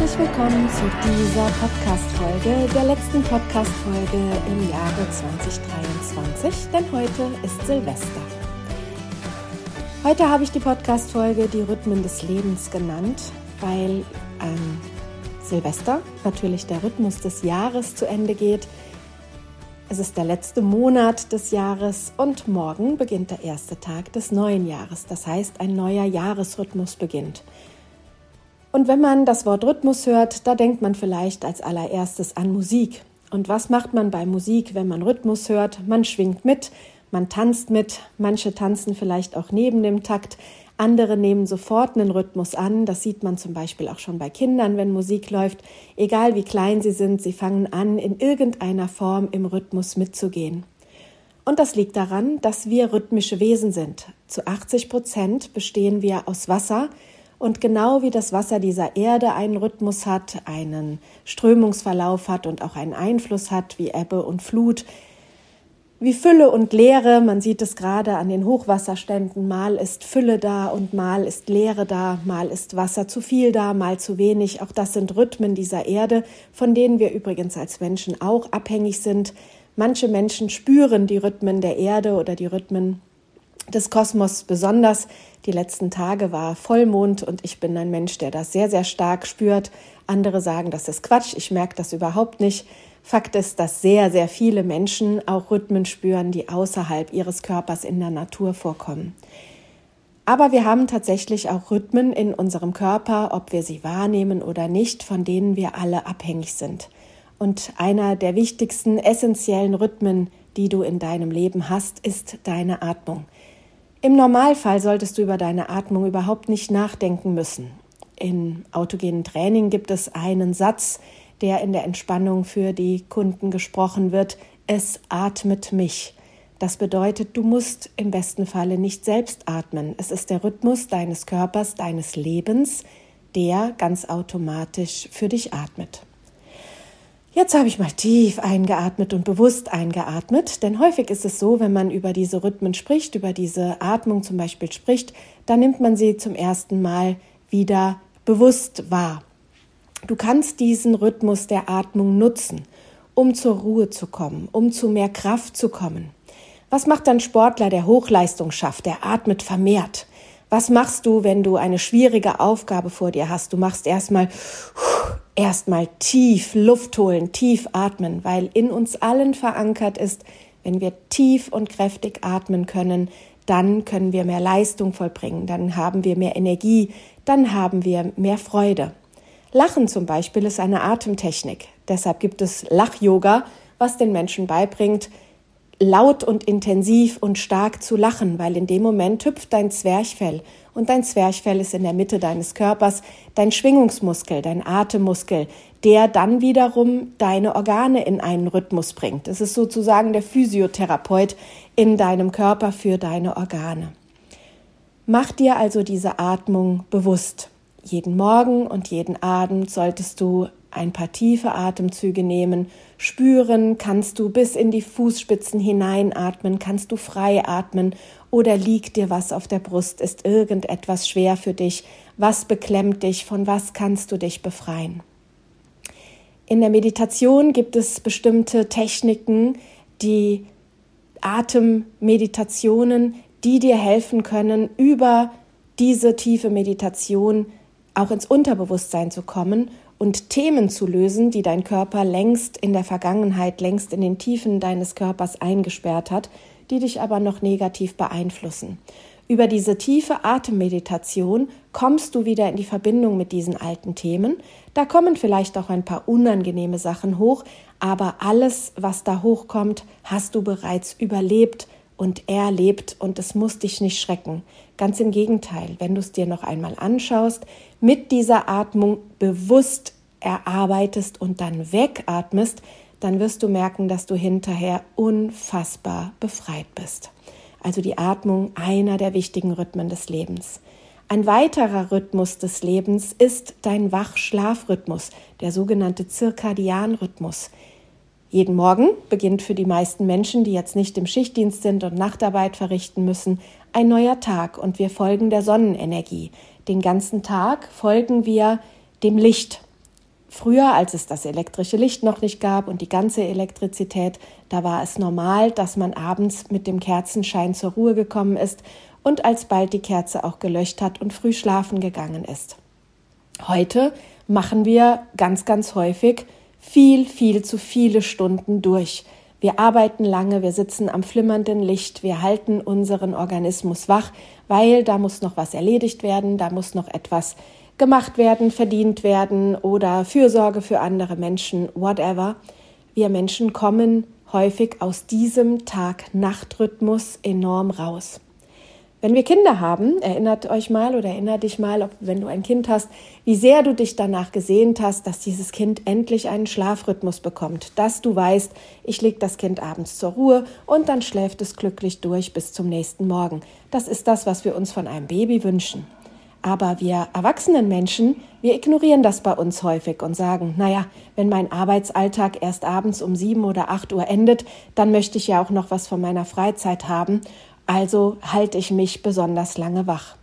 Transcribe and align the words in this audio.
Herzlich 0.00 0.28
willkommen 0.28 0.66
zu 0.70 0.84
dieser 1.04 1.44
Podcast-Folge, 1.60 2.72
der 2.72 2.84
letzten 2.84 3.22
Podcast-Folge 3.22 4.16
im 4.48 4.70
Jahre 4.70 5.10
2023, 5.10 6.70
denn 6.72 6.90
heute 6.90 7.30
ist 7.44 7.66
Silvester. 7.66 8.22
Heute 10.02 10.26
habe 10.26 10.42
ich 10.42 10.52
die 10.52 10.58
Podcast-Folge 10.58 11.48
Die 11.48 11.60
Rhythmen 11.60 12.02
des 12.02 12.22
Lebens 12.22 12.70
genannt, 12.70 13.30
weil 13.60 14.02
an 14.38 14.80
Silvester 15.42 16.00
natürlich 16.24 16.64
der 16.64 16.82
Rhythmus 16.82 17.20
des 17.20 17.42
Jahres 17.42 17.94
zu 17.94 18.06
Ende 18.06 18.34
geht. 18.34 18.66
Es 19.90 19.98
ist 19.98 20.16
der 20.16 20.24
letzte 20.24 20.62
Monat 20.62 21.30
des 21.30 21.50
Jahres 21.50 22.14
und 22.16 22.48
morgen 22.48 22.96
beginnt 22.96 23.32
der 23.32 23.42
erste 23.42 23.78
Tag 23.78 24.14
des 24.14 24.32
neuen 24.32 24.66
Jahres. 24.66 25.04
Das 25.04 25.26
heißt, 25.26 25.60
ein 25.60 25.76
neuer 25.76 26.04
Jahresrhythmus 26.06 26.96
beginnt. 26.96 27.44
Und 28.72 28.86
wenn 28.86 29.00
man 29.00 29.26
das 29.26 29.46
Wort 29.46 29.64
Rhythmus 29.64 30.06
hört, 30.06 30.46
da 30.46 30.54
denkt 30.54 30.80
man 30.80 30.94
vielleicht 30.94 31.44
als 31.44 31.60
allererstes 31.60 32.36
an 32.36 32.52
Musik. 32.52 33.02
Und 33.30 33.48
was 33.48 33.68
macht 33.68 33.94
man 33.94 34.10
bei 34.10 34.26
Musik, 34.26 34.74
wenn 34.74 34.86
man 34.86 35.02
Rhythmus 35.02 35.48
hört? 35.48 35.86
Man 35.88 36.04
schwingt 36.04 36.44
mit, 36.44 36.70
man 37.10 37.28
tanzt 37.28 37.70
mit, 37.70 38.00
manche 38.18 38.54
tanzen 38.54 38.94
vielleicht 38.94 39.36
auch 39.36 39.50
neben 39.50 39.82
dem 39.82 40.04
Takt, 40.04 40.38
andere 40.76 41.16
nehmen 41.16 41.46
sofort 41.46 41.96
einen 41.96 42.10
Rhythmus 42.10 42.54
an. 42.54 42.86
Das 42.86 43.02
sieht 43.02 43.22
man 43.22 43.36
zum 43.36 43.52
Beispiel 43.52 43.88
auch 43.88 43.98
schon 43.98 44.18
bei 44.18 44.30
Kindern, 44.30 44.76
wenn 44.76 44.92
Musik 44.92 45.30
läuft. 45.30 45.58
Egal 45.96 46.34
wie 46.34 46.42
klein 46.42 46.80
sie 46.80 46.92
sind, 46.92 47.20
sie 47.20 47.32
fangen 47.32 47.70
an, 47.72 47.98
in 47.98 48.18
irgendeiner 48.18 48.88
Form 48.88 49.28
im 49.32 49.44
Rhythmus 49.44 49.96
mitzugehen. 49.96 50.64
Und 51.44 51.58
das 51.58 51.74
liegt 51.74 51.96
daran, 51.96 52.40
dass 52.40 52.70
wir 52.70 52.92
rhythmische 52.92 53.40
Wesen 53.40 53.72
sind. 53.72 54.06
Zu 54.26 54.46
80 54.46 54.88
Prozent 54.88 55.52
bestehen 55.52 56.00
wir 56.00 56.28
aus 56.28 56.48
Wasser, 56.48 56.88
und 57.40 57.62
genau 57.62 58.02
wie 58.02 58.10
das 58.10 58.34
Wasser 58.34 58.60
dieser 58.60 58.96
Erde 58.96 59.32
einen 59.32 59.56
Rhythmus 59.56 60.04
hat, 60.04 60.42
einen 60.44 60.98
Strömungsverlauf 61.24 62.28
hat 62.28 62.46
und 62.46 62.60
auch 62.62 62.76
einen 62.76 62.92
Einfluss 62.92 63.50
hat, 63.50 63.78
wie 63.78 63.88
Ebbe 63.88 64.22
und 64.22 64.42
Flut, 64.42 64.84
wie 66.00 66.12
Fülle 66.12 66.50
und 66.50 66.74
Leere, 66.74 67.22
man 67.22 67.40
sieht 67.40 67.62
es 67.62 67.76
gerade 67.76 68.16
an 68.16 68.28
den 68.28 68.44
Hochwasserständen, 68.44 69.48
mal 69.48 69.76
ist 69.76 70.04
Fülle 70.04 70.38
da 70.38 70.66
und 70.66 70.92
mal 70.92 71.24
ist 71.24 71.48
Leere 71.48 71.86
da, 71.86 72.18
mal 72.26 72.48
ist 72.48 72.76
Wasser 72.76 73.08
zu 73.08 73.22
viel 73.22 73.52
da, 73.52 73.72
mal 73.72 73.98
zu 73.98 74.18
wenig. 74.18 74.60
Auch 74.60 74.72
das 74.72 74.92
sind 74.92 75.16
Rhythmen 75.16 75.54
dieser 75.54 75.86
Erde, 75.86 76.24
von 76.52 76.74
denen 76.74 76.98
wir 76.98 77.10
übrigens 77.10 77.56
als 77.56 77.80
Menschen 77.80 78.20
auch 78.20 78.52
abhängig 78.52 79.00
sind. 79.00 79.32
Manche 79.76 80.08
Menschen 80.08 80.50
spüren 80.50 81.06
die 81.06 81.18
Rhythmen 81.18 81.62
der 81.62 81.78
Erde 81.78 82.12
oder 82.14 82.34
die 82.34 82.46
Rhythmen 82.46 83.00
des 83.74 83.90
Kosmos 83.90 84.44
besonders. 84.44 85.08
Die 85.46 85.52
letzten 85.52 85.90
Tage 85.90 86.32
war 86.32 86.54
Vollmond 86.56 87.22
und 87.22 87.44
ich 87.44 87.60
bin 87.60 87.76
ein 87.76 87.90
Mensch, 87.90 88.18
der 88.18 88.30
das 88.30 88.52
sehr, 88.52 88.68
sehr 88.68 88.84
stark 88.84 89.26
spürt. 89.26 89.70
Andere 90.06 90.40
sagen, 90.40 90.70
das 90.70 90.88
ist 90.88 91.02
Quatsch, 91.02 91.34
ich 91.36 91.50
merke 91.50 91.76
das 91.76 91.92
überhaupt 91.92 92.40
nicht. 92.40 92.66
Fakt 93.02 93.34
ist, 93.34 93.58
dass 93.58 93.80
sehr, 93.80 94.10
sehr 94.10 94.28
viele 94.28 94.62
Menschen 94.62 95.26
auch 95.26 95.50
Rhythmen 95.50 95.84
spüren, 95.84 96.32
die 96.32 96.48
außerhalb 96.48 97.12
ihres 97.12 97.42
Körpers 97.42 97.84
in 97.84 97.98
der 97.98 98.10
Natur 98.10 98.54
vorkommen. 98.54 99.14
Aber 100.26 100.52
wir 100.52 100.64
haben 100.64 100.86
tatsächlich 100.86 101.48
auch 101.50 101.70
Rhythmen 101.70 102.12
in 102.12 102.34
unserem 102.34 102.72
Körper, 102.72 103.30
ob 103.32 103.52
wir 103.52 103.62
sie 103.62 103.82
wahrnehmen 103.82 104.42
oder 104.42 104.68
nicht, 104.68 105.02
von 105.02 105.24
denen 105.24 105.56
wir 105.56 105.76
alle 105.76 106.06
abhängig 106.06 106.54
sind. 106.54 106.88
Und 107.38 107.72
einer 107.78 108.16
der 108.16 108.36
wichtigsten 108.36 108.98
essentiellen 108.98 109.74
Rhythmen, 109.74 110.30
die 110.56 110.68
du 110.68 110.82
in 110.82 110.98
deinem 110.98 111.30
Leben 111.30 111.70
hast, 111.70 112.06
ist 112.06 112.38
deine 112.44 112.82
Atmung. 112.82 113.24
Im 114.02 114.16
Normalfall 114.16 114.80
solltest 114.80 115.18
du 115.18 115.22
über 115.22 115.36
deine 115.36 115.68
Atmung 115.68 116.06
überhaupt 116.06 116.48
nicht 116.48 116.70
nachdenken 116.70 117.34
müssen. 117.34 117.70
In 118.18 118.64
autogenen 118.72 119.24
Training 119.24 119.68
gibt 119.68 119.90
es 119.90 120.14
einen 120.14 120.54
Satz, 120.54 121.00
der 121.42 121.60
in 121.60 121.72
der 121.72 121.84
Entspannung 121.84 122.44
für 122.44 122.72
die 122.72 123.04
Kunden 123.10 123.50
gesprochen 123.50 124.10
wird. 124.10 124.38
Es 124.66 125.00
atmet 125.10 125.72
mich. 125.72 126.14
Das 126.58 126.78
bedeutet, 126.78 127.36
du 127.36 127.42
musst 127.42 127.90
im 127.96 128.10
besten 128.10 128.46
Falle 128.46 128.78
nicht 128.78 129.04
selbst 129.04 129.42
atmen. 129.46 129.94
Es 129.98 130.10
ist 130.10 130.30
der 130.30 130.44
Rhythmus 130.44 130.88
deines 130.88 131.26
Körpers, 131.26 131.74
deines 131.74 132.16
Lebens, 132.16 132.84
der 133.34 133.74
ganz 133.76 134.06
automatisch 134.06 135.08
für 135.10 135.28
dich 135.28 135.52
atmet. 135.52 136.06
Jetzt 137.32 137.54
habe 137.54 137.68
ich 137.68 137.78
mal 137.78 137.92
tief 137.92 138.40
eingeatmet 138.40 139.14
und 139.14 139.24
bewusst 139.24 139.72
eingeatmet, 139.72 140.64
denn 140.64 140.80
häufig 140.80 141.10
ist 141.10 141.24
es 141.24 141.38
so, 141.38 141.60
wenn 141.60 141.72
man 141.72 141.92
über 141.92 142.12
diese 142.12 142.42
Rhythmen 142.42 142.74
spricht, 142.74 143.14
über 143.14 143.32
diese 143.32 143.80
Atmung 143.80 144.24
zum 144.24 144.36
Beispiel 144.36 144.72
spricht, 144.72 145.12
dann 145.46 145.60
nimmt 145.60 145.78
man 145.78 145.96
sie 145.96 146.16
zum 146.16 146.34
ersten 146.34 146.82
Mal 146.82 147.16
wieder 147.48 148.00
bewusst 148.24 148.90
wahr. 148.90 149.22
Du 150.08 150.16
kannst 150.16 150.58
diesen 150.58 150.96
Rhythmus 150.96 151.46
der 151.46 151.70
Atmung 151.70 152.18
nutzen, 152.18 152.62
um 153.14 153.32
zur 153.34 153.58
Ruhe 153.58 153.90
zu 153.90 154.08
kommen, 154.08 154.48
um 154.50 154.72
zu 154.72 154.88
mehr 154.88 155.08
Kraft 155.08 155.56
zu 155.56 155.68
kommen. 155.68 156.10
Was 156.68 156.88
macht 156.88 157.08
ein 157.08 157.20
Sportler, 157.20 157.70
der 157.70 157.86
Hochleistung 157.86 158.50
schafft, 158.50 158.86
der 158.86 159.04
atmet 159.06 159.42
vermehrt? 159.42 160.06
Was 160.48 160.68
machst 160.68 161.06
du, 161.06 161.22
wenn 161.22 161.44
du 161.44 161.54
eine 161.54 161.78
schwierige 161.78 162.40
Aufgabe 162.40 162.90
vor 162.90 163.12
dir 163.12 163.28
hast? 163.28 163.52
Du 163.52 163.56
machst 163.56 163.86
erstmal 163.86 164.28
erstmal 165.34 165.88
tief 165.98 166.54
Luft 166.54 166.98
holen, 166.98 167.32
tief 167.32 167.68
atmen, 167.72 168.24
weil 168.24 168.50
in 168.54 168.70
uns 168.70 168.96
allen 168.96 169.34
verankert 169.34 169.98
ist, 169.98 170.24
wenn 170.62 170.80
wir 170.80 170.92
tief 171.08 171.48
und 171.48 171.68
kräftig 171.68 172.18
atmen 172.22 172.66
können, 172.66 173.08
dann 173.46 173.84
können 173.84 174.12
wir 174.12 174.24
mehr 174.24 174.40
Leistung 174.40 174.92
vollbringen, 174.92 175.46
dann 175.46 175.76
haben 175.76 176.04
wir 176.04 176.16
mehr 176.16 176.36
Energie, 176.36 176.90
dann 177.24 177.52
haben 177.52 177.84
wir 177.84 178.12
mehr 178.16 178.38
Freude. 178.38 178.92
Lachen 179.52 179.88
zum 179.88 180.06
Beispiel 180.06 180.44
ist 180.44 180.60
eine 180.60 180.82
Atemtechnik. 180.82 181.68
Deshalb 181.88 182.20
gibt 182.20 182.40
es 182.42 182.64
Lach-Yoga, 182.70 183.44
was 183.78 183.96
den 183.96 184.12
Menschen 184.12 184.46
beibringt, 184.46 185.10
laut 185.82 186.22
und 186.22 186.44
intensiv 186.44 187.16
und 187.20 187.38
stark 187.38 187.82
zu 187.82 187.96
lachen, 187.96 188.38
weil 188.38 188.56
in 188.56 188.66
dem 188.66 188.82
Moment 188.82 189.24
hüpft 189.24 189.52
dein 189.52 189.70
Zwerchfell 189.70 190.42
und 190.74 190.90
dein 190.90 191.02
Zwerchfell 191.02 191.58
ist 191.58 191.72
in 191.72 191.82
der 191.82 191.94
Mitte 191.94 192.18
deines 192.18 192.54
Körpers, 192.54 193.02
dein 193.34 193.50
Schwingungsmuskel, 193.50 194.42
dein 194.42 194.64
Atemmuskel, 194.64 195.48
der 195.82 196.06
dann 196.06 196.42
wiederum 196.42 197.12
deine 197.16 197.56
Organe 197.56 198.04
in 198.04 198.20
einen 198.20 198.46
Rhythmus 198.46 198.92
bringt. 198.92 199.26
Es 199.26 199.40
ist 199.40 199.54
sozusagen 199.54 200.12
der 200.12 200.22
Physiotherapeut 200.22 201.34
in 201.76 201.96
deinem 201.96 202.30
Körper 202.30 202.72
für 202.72 202.98
deine 202.98 203.38
Organe. 203.38 203.92
Mach 205.06 205.32
dir 205.32 205.56
also 205.56 205.82
diese 205.82 206.18
Atmung 206.18 206.84
bewusst. 206.90 207.48
Jeden 207.82 208.16
Morgen 208.16 208.66
und 208.66 208.88
jeden 208.88 209.20
Abend 209.22 209.70
solltest 209.70 210.20
du 210.20 210.48
ein 210.70 210.92
paar 210.92 211.10
tiefe 211.10 211.52
Atemzüge 211.52 212.22
nehmen, 212.22 212.66
spüren, 213.00 213.78
kannst 213.78 214.18
du 214.18 214.28
bis 214.28 214.54
in 214.56 214.70
die 214.70 214.82
Fußspitzen 214.82 215.58
hineinatmen, 215.58 216.58
kannst 216.58 216.92
du 216.92 216.96
frei 216.96 217.42
atmen 217.42 217.94
oder 218.30 218.58
liegt 218.58 218.96
dir 218.96 219.08
was 219.08 219.32
auf 219.32 219.48
der 219.48 219.58
Brust, 219.58 220.02
ist 220.02 220.26
irgendetwas 220.26 221.08
schwer 221.08 221.38
für 221.38 221.54
dich, 221.54 221.84
was 222.18 222.44
beklemmt 222.44 223.02
dich, 223.02 223.24
von 223.24 223.46
was 223.46 223.72
kannst 223.72 224.12
du 224.12 224.18
dich 224.18 224.42
befreien. 224.42 225.02
In 226.44 226.60
der 226.60 226.68
Meditation 226.68 227.54
gibt 227.54 227.74
es 227.74 228.00
bestimmte 228.00 228.68
Techniken, 228.68 229.56
die 230.02 230.44
Atemmeditationen, 231.22 233.14
die 233.44 233.60
dir 233.60 233.78
helfen 233.78 234.22
können, 234.22 234.68
über 234.76 235.32
diese 235.78 236.16
tiefe 236.16 236.50
Meditation 236.50 237.46
auch 237.94 238.10
ins 238.10 238.26
Unterbewusstsein 238.26 239.10
zu 239.10 239.22
kommen 239.22 239.70
und 240.00 240.30
Themen 240.30 240.70
zu 240.70 240.86
lösen, 240.86 241.30
die 241.30 241.42
dein 241.42 241.62
Körper 241.62 242.06
längst 242.06 242.56
in 242.56 242.72
der 242.72 242.84
Vergangenheit, 242.84 243.60
längst 243.60 243.92
in 243.92 244.00
den 244.00 244.16
Tiefen 244.16 244.58
deines 244.58 244.94
Körpers 244.94 245.42
eingesperrt 245.42 246.10
hat, 246.10 246.30
die 246.70 246.78
dich 246.78 247.02
aber 247.02 247.20
noch 247.20 247.42
negativ 247.42 247.96
beeinflussen. 247.96 248.78
Über 249.28 249.46
diese 249.46 249.76
tiefe 249.76 250.24
Atemmeditation 250.24 251.50
kommst 251.72 252.14
du 252.14 252.24
wieder 252.24 252.48
in 252.48 252.56
die 252.56 252.64
Verbindung 252.64 253.18
mit 253.18 253.30
diesen 253.30 253.58
alten 253.58 253.94
Themen. 253.94 254.38
Da 254.72 254.86
kommen 254.86 255.16
vielleicht 255.16 255.58
auch 255.58 255.68
ein 255.68 255.84
paar 255.84 256.08
unangenehme 256.08 256.78
Sachen 256.78 257.18
hoch, 257.18 257.44
aber 257.78 258.16
alles, 258.20 258.72
was 258.76 259.04
da 259.04 259.22
hochkommt, 259.22 259.84
hast 260.02 260.34
du 260.34 260.40
bereits 260.40 260.96
überlebt 260.98 261.68
und 261.98 262.22
er 262.26 262.50
lebt 262.50 262.96
und 262.98 263.18
es 263.18 263.34
muss 263.34 263.58
dich 263.58 263.82
nicht 263.82 264.00
schrecken. 264.00 264.42
Ganz 264.80 264.98
im 264.98 265.10
Gegenteil, 265.10 265.76
wenn 265.78 265.94
du 265.94 266.00
es 266.00 266.10
dir 266.10 266.24
noch 266.24 266.42
einmal 266.42 266.72
anschaust, 266.78 267.44
mit 267.82 268.10
dieser 268.10 268.48
Atmung 268.48 268.96
bewusst 269.18 269.92
erarbeitest 270.20 271.20
und 271.20 271.42
dann 271.42 271.70
wegatmest, 271.70 272.62
dann 272.98 273.20
wirst 273.20 273.42
du 273.42 273.48
merken, 273.48 273.88
dass 273.88 274.06
du 274.06 274.14
hinterher 274.14 274.80
unfassbar 274.96 276.14
befreit 276.18 276.74
bist. 276.74 277.10
Also 277.62 277.82
die 277.82 277.98
Atmung 277.98 278.52
einer 278.54 278.96
der 278.96 279.12
wichtigen 279.12 279.52
Rhythmen 279.52 279.90
des 279.90 280.08
Lebens. 280.08 280.62
Ein 281.08 281.26
weiterer 281.26 281.92
Rhythmus 281.92 282.38
des 282.38 282.62
Lebens 282.62 283.12
ist 283.12 283.56
dein 283.60 283.92
Wach-Schlafrhythmus, 283.92 285.10
der 285.42 285.52
sogenannte 285.52 286.08
Zirkadianrhythmus. 286.08 287.50
Jeden 288.30 288.54
Morgen 288.54 288.90
beginnt 289.08 289.42
für 289.42 289.56
die 289.56 289.64
meisten 289.64 290.06
Menschen, 290.06 290.44
die 290.44 290.52
jetzt 290.52 290.76
nicht 290.76 290.96
im 290.96 291.06
Schichtdienst 291.06 291.62
sind 291.62 291.82
und 291.82 291.96
Nachtarbeit 291.96 292.56
verrichten 292.56 293.04
müssen, 293.04 293.40
ein 293.72 293.88
neuer 293.88 294.20
Tag 294.20 294.56
und 294.56 294.78
wir 294.78 294.88
folgen 294.88 295.30
der 295.30 295.42
Sonnenenergie. 295.42 296.30
Den 296.68 296.80
ganzen 296.80 297.24
Tag 297.24 297.66
folgen 297.72 298.26
wir 298.26 298.60
dem 299.02 299.18
Licht. 299.18 299.62
Früher, 300.28 300.74
als 300.74 300.94
es 300.94 301.06
das 301.06 301.24
elektrische 301.24 301.76
Licht 301.76 302.04
noch 302.04 302.20
nicht 302.20 302.40
gab 302.40 302.68
und 302.68 302.80
die 302.80 302.88
ganze 302.88 303.24
Elektrizität, 303.24 304.20
da 304.48 304.62
war 304.62 304.80
es 304.80 304.96
normal, 304.96 305.50
dass 305.50 305.76
man 305.76 305.92
abends 305.92 306.52
mit 306.52 306.68
dem 306.68 306.78
Kerzenschein 306.78 307.52
zur 307.52 307.72
Ruhe 307.72 307.96
gekommen 307.96 308.36
ist 308.36 308.62
und 309.02 309.24
alsbald 309.24 309.72
die 309.72 309.80
Kerze 309.80 310.22
auch 310.22 310.38
gelöscht 310.38 310.80
hat 310.82 311.00
und 311.00 311.12
früh 311.12 311.32
schlafen 311.32 311.80
gegangen 311.80 312.24
ist. 312.24 312.58
Heute 313.48 313.92
machen 314.28 314.64
wir 314.64 315.00
ganz, 315.16 315.44
ganz 315.44 315.74
häufig 315.74 316.26
viel, 316.60 317.06
viel 317.06 317.42
zu 317.42 317.58
viele 317.58 318.02
Stunden 318.02 318.62
durch. 318.62 319.04
Wir 319.40 319.58
arbeiten 319.58 320.04
lange, 320.04 320.42
wir 320.42 320.52
sitzen 320.52 320.90
am 320.90 321.02
flimmernden 321.02 321.60
Licht, 321.60 322.02
wir 322.02 322.20
halten 322.20 322.60
unseren 322.60 323.14
Organismus 323.14 323.88
wach, 323.88 324.12
weil 324.48 324.84
da 324.84 324.98
muss 324.98 325.22
noch 325.22 325.38
was 325.38 325.54
erledigt 325.54 326.02
werden, 326.02 326.36
da 326.36 326.50
muss 326.50 326.74
noch 326.74 326.88
etwas 326.88 327.36
gemacht 327.78 328.18
werden, 328.18 328.50
verdient 328.50 329.02
werden 329.02 329.56
oder 329.56 330.04
Fürsorge 330.04 330.60
für 330.60 330.80
andere 330.80 331.16
Menschen, 331.16 331.70
whatever. 331.74 332.36
Wir 332.92 333.08
Menschen 333.08 333.54
kommen 333.54 334.04
häufig 334.32 334.76
aus 334.80 335.06
diesem 335.06 335.64
Tag-Nacht-Rhythmus 335.64 337.18
enorm 337.22 337.70
raus. 337.70 338.20
Wenn 339.02 339.14
wir 339.14 339.22
Kinder 339.22 339.60
haben, 339.60 340.02
erinnert 340.02 340.50
euch 340.50 340.68
mal 340.68 340.94
oder 340.94 341.08
erinnert 341.08 341.42
dich 341.42 341.58
mal, 341.58 341.80
ob, 341.80 341.90
wenn 342.00 342.20
du 342.20 342.26
ein 342.26 342.42
Kind 342.42 342.68
hast, 342.68 342.90
wie 343.24 343.34
sehr 343.34 343.62
du 343.62 343.74
dich 343.74 343.96
danach 343.96 344.30
gesehnt 344.30 344.78
hast, 344.78 345.06
dass 345.06 345.20
dieses 345.20 345.52
Kind 345.52 345.86
endlich 345.86 346.28
einen 346.28 346.46
Schlafrhythmus 346.46 347.20
bekommt, 347.20 347.72
dass 347.76 348.02
du 348.02 348.14
weißt, 348.14 348.52
ich 348.84 349.00
leg 349.00 349.18
das 349.18 349.38
Kind 349.38 349.62
abends 349.62 349.96
zur 349.96 350.12
Ruhe 350.12 350.44
und 350.66 350.90
dann 350.90 351.00
schläft 351.00 351.40
es 351.40 351.56
glücklich 351.56 352.02
durch 352.02 352.34
bis 352.34 352.52
zum 352.52 352.68
nächsten 352.68 353.08
Morgen. 353.08 353.40
Das 353.70 353.88
ist 353.88 354.06
das, 354.06 354.26
was 354.26 354.44
wir 354.44 354.54
uns 354.54 354.70
von 354.70 354.86
einem 354.86 355.06
Baby 355.06 355.44
wünschen. 355.44 355.86
Aber 356.42 356.80
wir 356.80 357.08
erwachsenen 357.12 357.68
Menschen, 357.68 358.16
wir 358.40 358.54
ignorieren 358.54 359.02
das 359.02 359.20
bei 359.20 359.34
uns 359.34 359.62
häufig 359.62 360.02
und 360.02 360.14
sagen, 360.16 360.54
naja, 360.56 360.86
wenn 361.14 361.28
mein 361.28 361.52
Arbeitsalltag 361.52 362.42
erst 362.42 362.64
abends 362.64 363.02
um 363.02 363.14
sieben 363.14 363.44
oder 363.44 363.68
acht 363.68 363.92
Uhr 363.92 364.08
endet, 364.08 364.46
dann 364.74 364.90
möchte 364.90 365.18
ich 365.18 365.26
ja 365.26 365.42
auch 365.42 365.50
noch 365.50 365.70
was 365.70 365.86
von 365.86 366.00
meiner 366.00 366.24
Freizeit 366.24 366.88
haben 366.88 367.20
also 367.70 368.16
halte 368.20 368.58
ich 368.58 368.72
mich 368.72 369.00
besonders 369.00 369.56
lange 369.56 369.86
wach. 369.86 370.16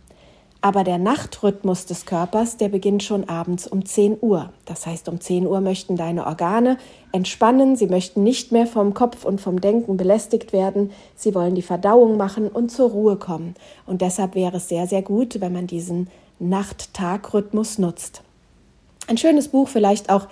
Aber 0.60 0.84
der 0.84 0.98
Nachtrhythmus 0.98 1.86
des 1.86 2.04
Körpers, 2.04 2.58
der 2.58 2.68
beginnt 2.68 3.02
schon 3.02 3.26
abends 3.26 3.66
um 3.66 3.86
10 3.86 4.18
Uhr. 4.20 4.50
Das 4.66 4.86
heißt, 4.86 5.08
um 5.08 5.18
10 5.18 5.46
Uhr 5.46 5.62
möchten 5.62 5.96
deine 5.96 6.26
Organe 6.26 6.76
entspannen, 7.10 7.74
sie 7.74 7.86
möchten 7.86 8.22
nicht 8.22 8.52
mehr 8.52 8.66
vom 8.66 8.92
Kopf 8.92 9.24
und 9.24 9.40
vom 9.40 9.62
Denken 9.62 9.96
belästigt 9.96 10.52
werden, 10.52 10.90
sie 11.14 11.34
wollen 11.34 11.54
die 11.54 11.62
Verdauung 11.62 12.18
machen 12.18 12.48
und 12.48 12.70
zur 12.70 12.90
Ruhe 12.90 13.16
kommen. 13.16 13.54
Und 13.86 14.02
deshalb 14.02 14.34
wäre 14.34 14.58
es 14.58 14.68
sehr, 14.68 14.86
sehr 14.86 15.00
gut, 15.00 15.40
wenn 15.40 15.54
man 15.54 15.66
diesen 15.66 16.10
Nacht-Tag-Rhythmus 16.40 17.78
nutzt. 17.78 18.22
Ein 19.06 19.16
schönes 19.16 19.48
Buch 19.48 19.68
vielleicht 19.68 20.10
auch 20.10 20.26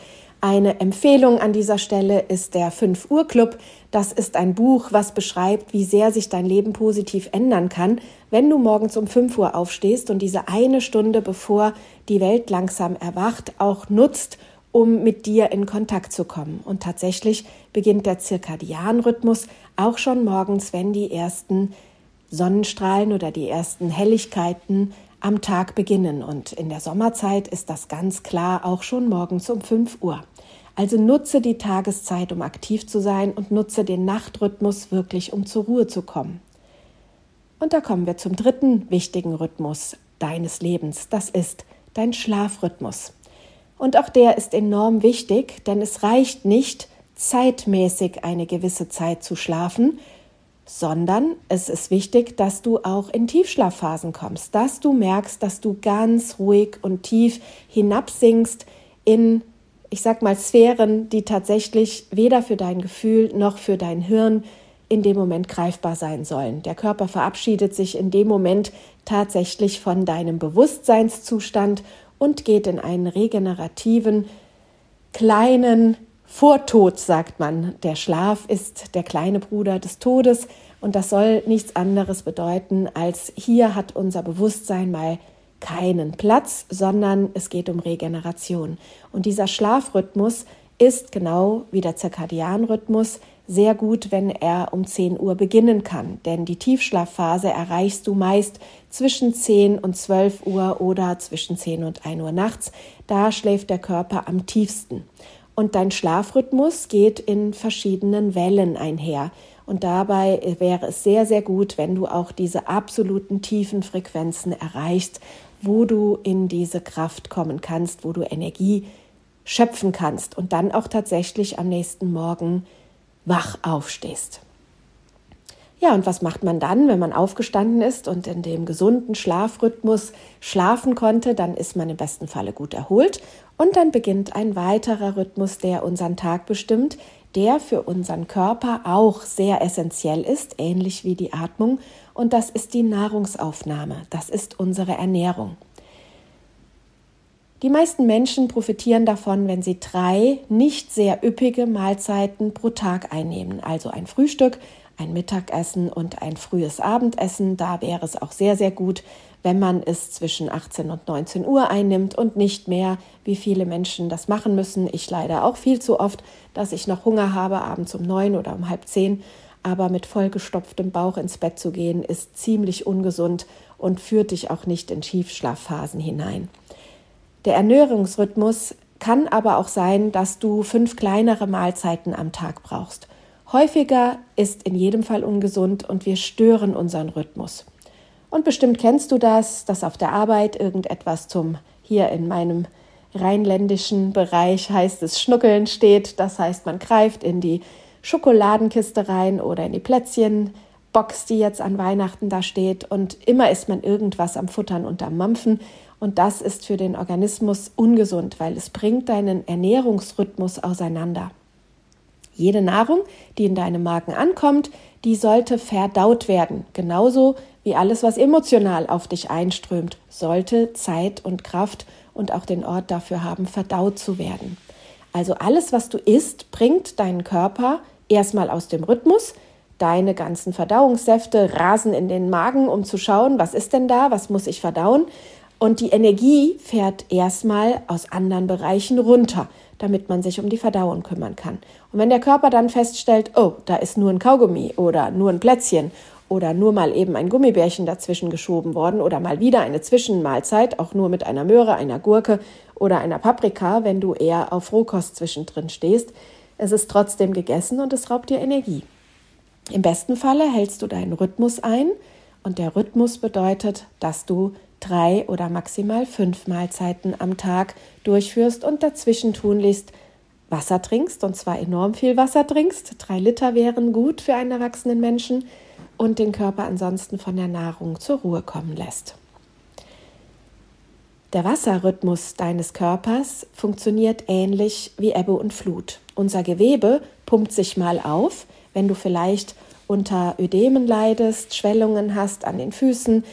eine 0.47 0.79
Empfehlung 0.79 1.41
an 1.41 1.53
dieser 1.53 1.77
Stelle 1.77 2.21
ist 2.21 2.55
der 2.55 2.71
5 2.71 3.11
Uhr 3.11 3.27
Club. 3.27 3.59
Das 3.91 4.13
ist 4.13 4.37
ein 4.37 4.55
Buch, 4.55 4.93
was 4.93 5.11
beschreibt, 5.11 5.73
wie 5.73 5.83
sehr 5.83 6.13
sich 6.13 6.29
dein 6.29 6.47
Leben 6.47 6.73
positiv 6.73 7.31
ändern 7.33 7.69
kann, 7.69 8.01
wenn 8.31 8.49
du 8.49 8.57
morgens 8.57 8.97
um 8.97 9.09
5 9.09 9.37
Uhr 9.39 9.57
aufstehst 9.57 10.09
und 10.09 10.21
diese 10.21 10.47
eine 10.47 10.81
Stunde, 10.81 11.21
bevor 11.21 11.73
die 12.09 12.21
Welt 12.21 12.49
langsam 12.49 12.95
erwacht, 12.95 13.55
auch 13.59 13.89
nutzt, 13.89 14.39
um 14.71 15.03
mit 15.03 15.27
dir 15.27 15.51
in 15.51 15.67
Kontakt 15.67 16.13
zu 16.13 16.25
kommen. 16.25 16.61
Und 16.65 16.81
tatsächlich 16.81 17.45
beginnt 17.73 18.07
der 18.07 18.21
Zirkadianrhythmus 18.21 19.49
auch 19.75 19.99
schon 19.99 20.25
morgens, 20.25 20.73
wenn 20.73 20.93
die 20.93 21.11
ersten 21.11 21.75
Sonnenstrahlen 22.31 23.13
oder 23.13 23.33
die 23.33 23.49
ersten 23.49 23.91
Helligkeiten 23.91 24.93
am 25.19 25.41
Tag 25.41 25.75
beginnen. 25.75 26.23
Und 26.23 26.53
in 26.53 26.69
der 26.69 26.79
Sommerzeit 26.79 27.49
ist 27.49 27.69
das 27.69 27.89
ganz 27.89 28.23
klar 28.23 28.65
auch 28.65 28.85
schon 28.85 29.09
morgens 29.09 29.51
um 29.51 29.61
5 29.61 29.99
Uhr. 30.03 30.23
Also 30.77 30.99
nutze 30.99 31.41
die 31.41 31.59
Tageszeit, 31.59 32.33
um 32.33 32.43
aktiv 32.43 32.87
zu 32.87 33.01
sein 33.01 33.33
und 33.33 33.51
nutze 33.51 33.85
den 33.85 34.05
Nachtrhythmus 34.05 34.93
wirklich, 34.93 35.33
um 35.33 35.47
zur 35.47 35.65
Ruhe 35.65 35.87
zu 35.87 36.03
kommen. 36.03 36.41
Und 37.59 37.73
da 37.73 37.81
kommen 37.81 38.07
wir 38.07 38.19
zum 38.19 38.37
dritten 38.37 38.91
wichtigen 38.91 39.35
Rhythmus 39.35 39.97
deines 40.19 40.61
Lebens. 40.61 41.09
Das 41.09 41.31
ist 41.31 41.65
dein 41.95 42.13
Schlafrhythmus. 42.13 43.15
Und 43.79 43.97
auch 43.97 44.11
der 44.11 44.37
ist 44.37 44.55
enorm 44.55 45.03
wichtig, 45.03 45.65
denn 45.65 45.81
es 45.81 46.03
reicht 46.03 46.45
nicht, 46.45 46.89
zeitmäßig 47.15 48.25
eine 48.25 48.45
gewisse 48.45 48.91
Zeit 48.91 49.25
zu 49.25 49.37
schlafen, 49.37 49.99
sondern 50.67 51.37
es 51.49 51.69
ist 51.69 51.91
wichtig, 51.91 52.37
dass 52.37 52.61
du 52.61 52.79
auch 52.79 53.09
in 53.09 53.27
Tiefschlafphasen 53.27 54.13
kommst, 54.13 54.55
dass 54.55 54.81
du 54.81 54.93
merkst, 54.93 55.43
dass 55.43 55.61
du 55.61 55.79
ganz 55.81 56.39
ruhig 56.39 56.79
und 56.83 57.05
tief 57.05 57.41
hinabsinkst 57.69 58.67
in, 59.05 59.43
ich 59.91 60.03
sag 60.03 60.23
mal, 60.23 60.37
Sphären, 60.37 61.09
die 61.09 61.23
tatsächlich 61.23 62.07
weder 62.11 62.43
für 62.43 62.57
dein 62.57 62.81
Gefühl 62.81 63.33
noch 63.35 63.59
für 63.59 63.77
dein 63.77 64.01
Hirn 64.01 64.45
in 64.89 65.03
dem 65.03 65.17
Moment 65.17 65.49
greifbar 65.49 65.97
sein 65.97 66.25
sollen. 66.25 66.63
Der 66.63 66.75
Körper 66.75 67.09
verabschiedet 67.09 67.75
sich 67.75 67.99
in 67.99 68.11
dem 68.11 68.29
Moment 68.29 68.73
tatsächlich 69.05 69.81
von 69.81 70.05
deinem 70.05 70.39
Bewusstseinszustand 70.39 71.83
und 72.19 72.45
geht 72.45 72.67
in 72.67 72.79
einen 72.79 73.07
regenerativen, 73.07 74.27
kleinen, 75.13 75.97
vor 76.25 76.67
Tod, 76.67 76.99
sagt 76.99 77.39
man. 77.39 77.77
Der 77.83 77.95
Schlaf 77.95 78.47
ist 78.49 78.95
der 78.95 79.05
kleine 79.05 79.39
Bruder 79.39 79.79
des 79.79 79.99
Todes 79.99 80.49
und 80.81 80.97
das 80.97 81.11
soll 81.11 81.43
nichts 81.47 81.77
anderes 81.77 82.23
bedeuten, 82.23 82.89
als 82.95 83.33
hier 83.37 83.75
hat 83.75 83.95
unser 83.95 84.23
Bewusstsein 84.23 84.91
mal 84.91 85.19
keinen 85.61 86.13
Platz, 86.13 86.67
sondern 86.69 87.31
es 87.35 87.49
geht 87.51 87.69
um 87.69 87.81
Regeneration. 87.81 88.79
Und 89.13 89.27
dieser 89.27 89.47
Schlafrhythmus 89.47 90.45
ist 90.79 91.13
genau 91.13 91.65
wie 91.71 91.81
der 91.81 91.97
Zirkadianrhythmus 91.97 93.21
sehr 93.49 93.75
gut, 93.75 94.11
wenn 94.11 94.31
er 94.31 94.69
um 94.73 94.87
10 94.87 95.21
Uhr 95.21 95.35
beginnen 95.37 95.85
kann. 95.85 96.21
Denn 96.25 96.45
die 96.45 96.57
Tiefschlafphase 96.57 97.49
erreichst 97.49 98.07
du 98.07 98.15
meist 98.15 98.59
zwischen 98.91 99.35
10 99.35 99.79
und 99.79 99.97
12 99.97 100.47
Uhr 100.47 100.81
oder 100.81 101.19
zwischen 101.19 101.57
10 101.57 101.85
und 101.85 102.05
1 102.05 102.21
Uhr 102.21 102.33
nachts. 102.33 102.73
Da 103.07 103.31
schläft 103.31 103.71
der 103.71 103.79
Körper 103.79 104.27
am 104.27 104.47
tiefsten. 104.47 105.05
Und 105.55 105.75
dein 105.75 105.91
Schlafrhythmus 105.91 106.89
geht 106.89 107.19
in 107.19 107.55
verschiedenen 107.55 108.35
Wellen 108.35 108.77
einher. 108.77 109.31
Und 109.65 109.83
dabei 109.83 110.57
wäre 110.59 110.89
es 110.89 111.03
sehr, 111.03 111.27
sehr 111.27 111.43
gut, 111.43 111.79
wenn 111.79 111.95
du 111.95 112.07
auch 112.07 112.31
diese 112.31 112.69
absoluten 112.69 113.43
tiefen 113.43 113.83
Frequenzen 113.83 114.53
erreichst, 114.53 115.21
wo 115.63 115.85
du 115.85 116.19
in 116.23 116.49
diese 116.49 116.81
Kraft 116.81 117.31
kommen 117.31 117.61
kannst, 117.61 118.05
wo 118.05 118.13
du 118.13 118.23
Energie 118.23 118.87
schöpfen 119.45 119.93
kannst 119.93 120.37
und 120.37 120.53
dann 120.53 120.73
auch 120.73 120.89
tatsächlich 120.89 121.59
am 121.59 121.69
nächsten 121.69 122.13
Morgen 122.13 122.67
wach 123.25 123.59
aufstehst. 123.63 124.41
Ja, 125.79 125.93
und 125.93 126.07
was 126.07 126.23
macht 126.23 126.43
man 126.43 126.59
dann, 126.59 126.89
wenn 126.89 126.99
man 126.99 127.13
aufgestanden 127.13 127.83
ist 127.83 128.09
und 128.09 128.27
in 128.27 128.41
dem 128.41 128.65
gesunden 128.65 129.15
Schlafrhythmus 129.15 130.13
schlafen 130.41 130.95
konnte? 130.95 131.35
Dann 131.35 131.55
ist 131.55 131.77
man 131.77 131.91
im 131.91 131.99
besten 131.99 132.29
Falle 132.29 132.53
gut 132.53 132.73
erholt 132.73 133.21
und 133.59 133.77
dann 133.77 133.93
beginnt 133.93 134.35
ein 134.35 134.57
weiterer 134.57 135.17
Rhythmus, 135.17 135.59
der 135.59 135.85
unseren 135.85 136.17
Tag 136.17 136.47
bestimmt, 136.47 136.97
der 137.37 137.61
für 137.61 137.83
unseren 137.83 138.27
Körper 138.27 138.81
auch 138.85 139.23
sehr 139.23 139.63
essentiell 139.63 140.23
ist, 140.23 140.57
ähnlich 140.59 141.05
wie 141.05 141.15
die 141.15 141.33
Atmung, 141.33 141.79
und 142.15 142.33
das 142.33 142.49
ist 142.49 142.73
die 142.73 142.83
Nahrungsaufnahme, 142.83 144.03
das 144.11 144.31
ist 144.31 144.59
unsere 144.59 144.93
Ernährung. 144.93 145.57
Die 147.63 147.71
meisten 147.71 148.07
Menschen 148.07 148.49
profitieren 148.49 149.07
davon, 149.07 149.49
wenn 149.49 149.63
sie 149.63 149.79
drei 149.81 150.41
nicht 150.49 150.93
sehr 150.93 151.25
üppige 151.25 151.67
Mahlzeiten 151.67 152.53
pro 152.53 152.71
Tag 152.71 153.15
einnehmen, 153.15 153.63
also 153.63 153.91
ein 153.91 154.07
Frühstück, 154.07 154.59
ein 154.99 155.13
Mittagessen 155.13 155.91
und 155.91 156.23
ein 156.23 156.37
frühes 156.37 156.81
Abendessen. 156.81 157.57
Da 157.57 157.81
wäre 157.81 158.05
es 158.05 158.21
auch 158.21 158.33
sehr, 158.33 158.57
sehr 158.57 158.71
gut, 158.71 159.03
wenn 159.47 159.61
man 159.61 159.81
es 159.81 160.11
zwischen 160.11 160.51
18 160.51 160.91
und 160.91 161.07
19 161.07 161.47
Uhr 161.47 161.71
einnimmt 161.71 162.19
und 162.19 162.35
nicht 162.35 162.67
mehr, 162.67 162.99
wie 163.23 163.37
viele 163.37 163.65
Menschen 163.65 164.09
das 164.09 164.27
machen 164.27 164.57
müssen. 164.57 164.89
Ich 164.91 165.09
leider 165.09 165.45
auch 165.45 165.57
viel 165.57 165.81
zu 165.81 166.01
oft, 166.01 166.25
dass 166.53 166.73
ich 166.73 166.89
noch 166.89 167.05
Hunger 167.05 167.33
habe, 167.33 167.63
abends 167.63 167.95
um 167.95 168.03
neun 168.03 168.35
oder 168.35 168.53
um 168.53 168.69
halb 168.69 168.89
zehn. 168.89 169.23
aber 169.63 169.89
mit 169.89 170.05
vollgestopftem 170.05 170.91
Bauch 170.91 171.17
ins 171.17 171.39
Bett 171.39 171.61
zu 171.61 171.71
gehen, 171.71 172.03
ist 172.03 172.37
ziemlich 172.37 172.89
ungesund 172.89 173.47
und 173.79 174.01
führt 174.01 174.33
dich 174.33 174.51
auch 174.51 174.67
nicht 174.67 174.91
in 174.91 175.05
Schiefschlafphasen 175.05 176.01
hinein. 176.01 176.49
Der 177.45 177.55
Ernährungsrhythmus 177.55 178.75
kann 178.99 179.29
aber 179.29 179.59
auch 179.59 179.69
sein, 179.69 180.11
dass 180.11 180.41
du 180.41 180.65
fünf 180.65 180.97
kleinere 180.97 181.47
Mahlzeiten 181.47 182.15
am 182.15 182.33
Tag 182.33 182.65
brauchst. 182.65 183.07
Häufiger 183.53 184.19
ist 184.35 184.65
in 184.65 184.75
jedem 184.75 185.05
Fall 185.05 185.23
ungesund 185.23 185.89
und 185.89 186.05
wir 186.05 186.17
stören 186.17 186.75
unseren 186.75 187.11
Rhythmus. 187.11 187.65
Und 188.37 188.45
bestimmt 188.45 188.77
kennst 188.77 189.13
du 189.13 189.19
das, 189.19 189.65
dass 189.65 189.83
auf 189.83 189.97
der 189.97 190.13
Arbeit 190.13 190.57
irgendetwas 190.57 191.27
zum 191.27 191.57
hier 191.81 192.11
in 192.11 192.29
meinem 192.29 192.67
rheinländischen 193.15 194.13
Bereich 194.13 194.69
heißt 194.69 195.03
es 195.03 195.23
Schnuckeln 195.23 195.67
steht. 195.67 196.21
Das 196.21 196.39
heißt, 196.39 196.67
man 196.67 196.79
greift 196.79 197.25
in 197.25 197.41
die 197.41 197.63
Schokoladenkiste 198.03 199.09
rein 199.09 199.41
oder 199.41 199.65
in 199.65 199.73
die 199.73 199.81
Plätzchenbox, 199.81 201.25
die 201.25 201.39
jetzt 201.39 201.63
an 201.63 201.79
Weihnachten 201.79 202.29
da 202.29 202.43
steht. 202.43 202.85
Und 202.85 203.17
immer 203.27 203.51
ist 203.51 203.71
man 203.71 203.83
irgendwas 203.83 204.37
am 204.37 204.49
Futtern 204.49 204.85
und 204.85 205.03
am 205.03 205.17
Mampfen. 205.17 205.59
Und 205.99 206.19
das 206.19 206.43
ist 206.43 206.67
für 206.67 206.77
den 206.77 206.95
Organismus 206.95 207.73
ungesund, 207.75 208.39
weil 208.39 208.55
es 208.59 208.69
bringt 208.69 209.09
deinen 209.09 209.49
Ernährungsrhythmus 209.49 210.59
auseinander. 210.59 211.31
Jede 212.37 212.63
Nahrung, 212.63 213.01
die 213.39 213.47
in 213.47 213.55
deinem 213.55 213.83
Magen 213.83 214.15
ankommt, 214.15 214.71
die 215.05 215.17
sollte 215.17 215.59
verdaut 215.59 216.29
werden. 216.29 216.67
Genauso 216.75 217.37
wie 217.65 217.75
alles, 217.75 218.03
was 218.03 218.19
emotional 218.19 218.87
auf 218.87 219.09
dich 219.09 219.31
einströmt, 219.31 219.97
sollte 220.09 220.73
Zeit 220.75 221.25
und 221.25 221.45
Kraft 221.45 221.87
und 222.15 222.33
auch 222.33 222.45
den 222.45 222.65
Ort 222.65 222.91
dafür 222.91 223.25
haben, 223.25 223.47
verdaut 223.47 223.99
zu 223.99 224.19
werden. 224.19 224.57
Also 225.13 225.35
alles, 225.35 225.73
was 225.73 225.89
du 225.89 225.99
isst, 225.99 226.51
bringt 226.51 227.01
deinen 227.01 227.25
Körper 227.25 227.81
erstmal 228.09 228.51
aus 228.51 228.69
dem 228.69 228.85
Rhythmus. 228.85 229.35
Deine 229.79 230.15
ganzen 230.15 230.53
Verdauungssäfte 230.53 231.55
rasen 231.55 231.95
in 231.95 232.09
den 232.09 232.29
Magen, 232.31 232.69
um 232.69 232.85
zu 232.85 232.99
schauen, 232.99 233.39
was 233.39 233.55
ist 233.55 233.73
denn 233.73 233.89
da, 233.89 234.11
was 234.11 234.31
muss 234.31 234.47
ich 234.47 234.61
verdauen. 234.61 235.07
Und 235.59 235.81
die 235.81 235.89
Energie 235.89 236.59
fährt 236.63 237.07
erstmal 237.09 237.83
aus 237.87 238.13
anderen 238.13 238.47
Bereichen 238.47 238.99
runter, 238.99 239.49
damit 239.79 240.09
man 240.09 240.23
sich 240.23 240.41
um 240.41 240.49
die 240.49 240.59
Verdauung 240.59 241.03
kümmern 241.03 241.37
kann. 241.37 241.59
Und 241.93 241.99
wenn 241.99 242.11
der 242.11 242.21
Körper 242.21 242.51
dann 242.51 242.69
feststellt, 242.69 243.33
oh, 243.37 243.53
da 243.67 243.77
ist 243.77 243.99
nur 243.99 244.11
ein 244.11 244.19
Kaugummi 244.19 244.75
oder 244.77 245.11
nur 245.11 245.31
ein 245.31 245.41
Plätzchen 245.41 245.91
oder 246.29 246.55
nur 246.55 246.73
mal 246.73 246.95
eben 246.97 247.17
ein 247.17 247.29
Gummibärchen 247.29 247.87
dazwischen 247.87 248.31
geschoben 248.31 248.75
worden 248.75 249.01
oder 249.01 249.21
mal 249.21 249.41
wieder 249.41 249.61
eine 249.61 249.81
Zwischenmahlzeit, 249.81 250.79
auch 250.79 250.95
nur 250.95 251.09
mit 251.09 251.27
einer 251.27 251.45
Möhre, 251.45 251.75
einer 251.75 251.99
Gurke 251.99 252.41
oder 252.75 252.99
einer 252.99 253.19
Paprika, 253.19 253.85
wenn 253.85 254.01
du 254.01 254.15
eher 254.15 254.53
auf 254.53 254.73
Rohkost 254.73 255.17
zwischendrin 255.17 255.69
stehst, 255.69 256.13
es 256.59 256.73
ist 256.73 256.91
trotzdem 256.91 257.33
gegessen 257.33 257.81
und 257.81 257.93
es 257.93 258.11
raubt 258.11 258.31
dir 258.31 258.39
Energie. 258.39 258.83
Im 259.71 259.83
besten 259.83 260.17
Falle 260.17 260.51
hältst 260.51 260.83
du 260.83 260.87
deinen 260.87 261.13
Rhythmus 261.13 261.61
ein 261.61 261.91
und 262.43 262.59
der 262.59 262.75
Rhythmus 262.77 263.19
bedeutet, 263.19 263.87
dass 264.01 264.25
du 264.25 264.53
drei 264.87 265.25
oder 265.29 265.49
maximal 265.49 266.07
fünf 266.07 266.47
Mahlzeiten 266.47 267.15
am 267.19 267.37
Tag 267.37 267.75
durchführst 268.05 268.65
und 268.65 268.83
dazwischen 268.83 269.33
tunlichst 269.33 269.93
Wasser 270.49 270.81
trinkst, 270.81 271.25
und 271.25 271.35
zwar 271.35 271.59
enorm 271.59 271.95
viel 271.95 272.17
Wasser 272.17 272.47
trinkst. 272.47 272.95
Drei 272.99 273.19
Liter 273.19 273.55
wären 273.55 273.93
gut 273.93 274.21
für 274.21 274.35
einen 274.35 274.53
erwachsenen 274.53 275.01
Menschen 275.01 275.47
und 275.97 276.19
den 276.19 276.33
Körper 276.33 276.65
ansonsten 276.65 277.19
von 277.19 277.37
der 277.37 277.49
Nahrung 277.49 277.99
zur 277.99 278.21
Ruhe 278.21 278.43
kommen 278.43 278.77
lässt. 278.77 279.17
Der 281.33 281.45
Wasserrhythmus 281.45 282.35
deines 282.35 282.73
Körpers 282.73 283.47
funktioniert 283.53 284.25
ähnlich 284.29 284.93
wie 284.99 285.13
Ebbe 285.13 285.33
und 285.33 285.53
Flut. 285.53 285.99
Unser 286.15 286.43
Gewebe 286.43 287.03
pumpt 287.27 287.53
sich 287.53 287.77
mal 287.77 287.99
auf, 287.99 288.47
wenn 288.73 288.89
du 288.89 288.95
vielleicht 288.95 289.57
unter 289.89 290.37
Ödemen 290.39 290.87
leidest, 290.87 291.55
Schwellungen 291.55 292.15
hast 292.15 292.45
an 292.45 292.59
den 292.59 292.73
Füßen, 292.73 293.25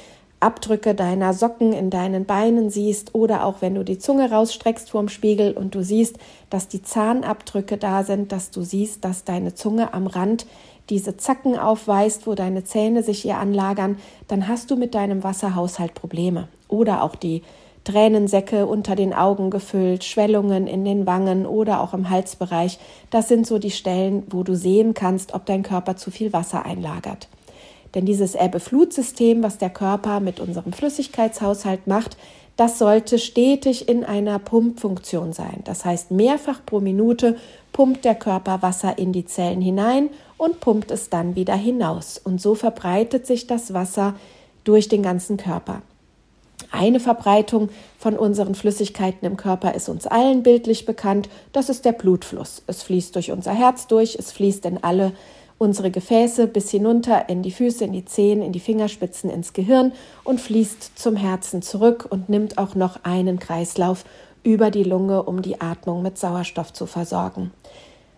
Abdrücke 0.43 0.93
deiner 0.93 1.33
Socken 1.33 1.73
in 1.73 1.89
deinen 1.89 2.25
Beinen 2.25 2.69
siehst 2.69 3.15
oder 3.15 3.45
auch 3.45 3.61
wenn 3.61 3.75
du 3.75 3.83
die 3.83 3.97
Zunge 3.97 4.29
rausstreckst 4.29 4.89
vorm 4.91 5.09
Spiegel 5.09 5.53
und 5.53 5.73
du 5.73 5.83
siehst, 5.83 6.17
dass 6.49 6.67
die 6.67 6.83
Zahnabdrücke 6.83 7.77
da 7.77 8.03
sind, 8.03 8.31
dass 8.31 8.51
du 8.51 8.61
siehst, 8.61 9.03
dass 9.05 9.23
deine 9.23 9.55
Zunge 9.55 9.93
am 9.93 10.05
Rand 10.05 10.45
diese 10.89 11.17
Zacken 11.17 11.57
aufweist, 11.57 12.27
wo 12.27 12.35
deine 12.35 12.63
Zähne 12.63 13.03
sich 13.03 13.25
ihr 13.25 13.37
anlagern, 13.37 13.97
dann 14.27 14.47
hast 14.47 14.69
du 14.69 14.75
mit 14.75 14.93
deinem 14.93 15.23
Wasserhaushalt 15.23 15.93
Probleme. 15.93 16.49
Oder 16.67 17.03
auch 17.03 17.15
die 17.15 17.41
Tränensäcke 17.83 18.65
unter 18.65 18.95
den 18.95 19.13
Augen 19.13 19.49
gefüllt, 19.49 20.03
Schwellungen 20.03 20.67
in 20.67 20.85
den 20.85 21.05
Wangen 21.05 21.45
oder 21.45 21.81
auch 21.81 21.93
im 21.93 22.09
Halsbereich. 22.09 22.79
Das 23.09 23.27
sind 23.27 23.47
so 23.47 23.59
die 23.59 23.71
Stellen, 23.71 24.23
wo 24.29 24.43
du 24.43 24.55
sehen 24.55 24.93
kannst, 24.93 25.33
ob 25.33 25.45
dein 25.45 25.63
Körper 25.63 25.95
zu 25.95 26.11
viel 26.11 26.33
Wasser 26.33 26.65
einlagert. 26.65 27.27
Denn 27.95 28.05
dieses 28.05 28.35
Ebbe-Flut-System, 28.35 29.43
was 29.43 29.57
der 29.57 29.69
Körper 29.69 30.19
mit 30.19 30.39
unserem 30.39 30.73
Flüssigkeitshaushalt 30.73 31.87
macht, 31.87 32.17
das 32.55 32.77
sollte 32.77 33.17
stetig 33.17 33.89
in 33.89 34.03
einer 34.03 34.37
Pumpfunktion 34.37 35.33
sein. 35.33 35.61
Das 35.63 35.85
heißt, 35.85 36.11
mehrfach 36.11 36.59
pro 36.65 36.79
Minute 36.79 37.37
pumpt 37.71 38.05
der 38.05 38.15
Körper 38.15 38.61
Wasser 38.61 38.97
in 38.99 39.11
die 39.11 39.25
Zellen 39.25 39.61
hinein 39.61 40.09
und 40.37 40.59
pumpt 40.59 40.91
es 40.91 41.09
dann 41.09 41.35
wieder 41.35 41.55
hinaus. 41.55 42.19
Und 42.23 42.39
so 42.39 42.53
verbreitet 42.53 43.25
sich 43.25 43.47
das 43.47 43.73
Wasser 43.73 44.13
durch 44.63 44.87
den 44.87 45.01
ganzen 45.01 45.37
Körper. 45.37 45.81
Eine 46.71 46.99
Verbreitung 46.99 47.69
von 47.97 48.17
unseren 48.17 48.55
Flüssigkeiten 48.55 49.27
im 49.27 49.37
Körper 49.37 49.73
ist 49.73 49.89
uns 49.89 50.07
allen 50.07 50.43
bildlich 50.43 50.85
bekannt. 50.85 51.29
Das 51.51 51.69
ist 51.69 51.85
der 51.85 51.91
Blutfluss. 51.91 52.63
Es 52.67 52.83
fließt 52.83 53.15
durch 53.15 53.31
unser 53.31 53.53
Herz 53.53 53.87
durch, 53.87 54.15
es 54.15 54.31
fließt 54.31 54.65
in 54.65 54.83
alle 54.83 55.13
unsere 55.63 55.89
Gefäße 55.89 56.47
bis 56.47 56.69
hinunter 56.69 57.29
in 57.29 57.41
die 57.41 57.51
Füße, 57.51 57.85
in 57.85 57.93
die 57.93 58.03
Zehen, 58.03 58.41
in 58.41 58.51
die 58.51 58.59
Fingerspitzen, 58.59 59.29
ins 59.29 59.53
Gehirn 59.53 59.93
und 60.25 60.41
fließt 60.41 60.99
zum 60.99 61.15
Herzen 61.15 61.61
zurück 61.61 62.05
und 62.09 62.27
nimmt 62.27 62.57
auch 62.57 62.75
noch 62.75 63.03
einen 63.03 63.39
Kreislauf 63.39 64.03
über 64.43 64.71
die 64.71 64.83
Lunge, 64.83 65.23
um 65.23 65.41
die 65.41 65.61
Atmung 65.61 66.03
mit 66.03 66.17
Sauerstoff 66.17 66.73
zu 66.73 66.85
versorgen. 66.85 67.51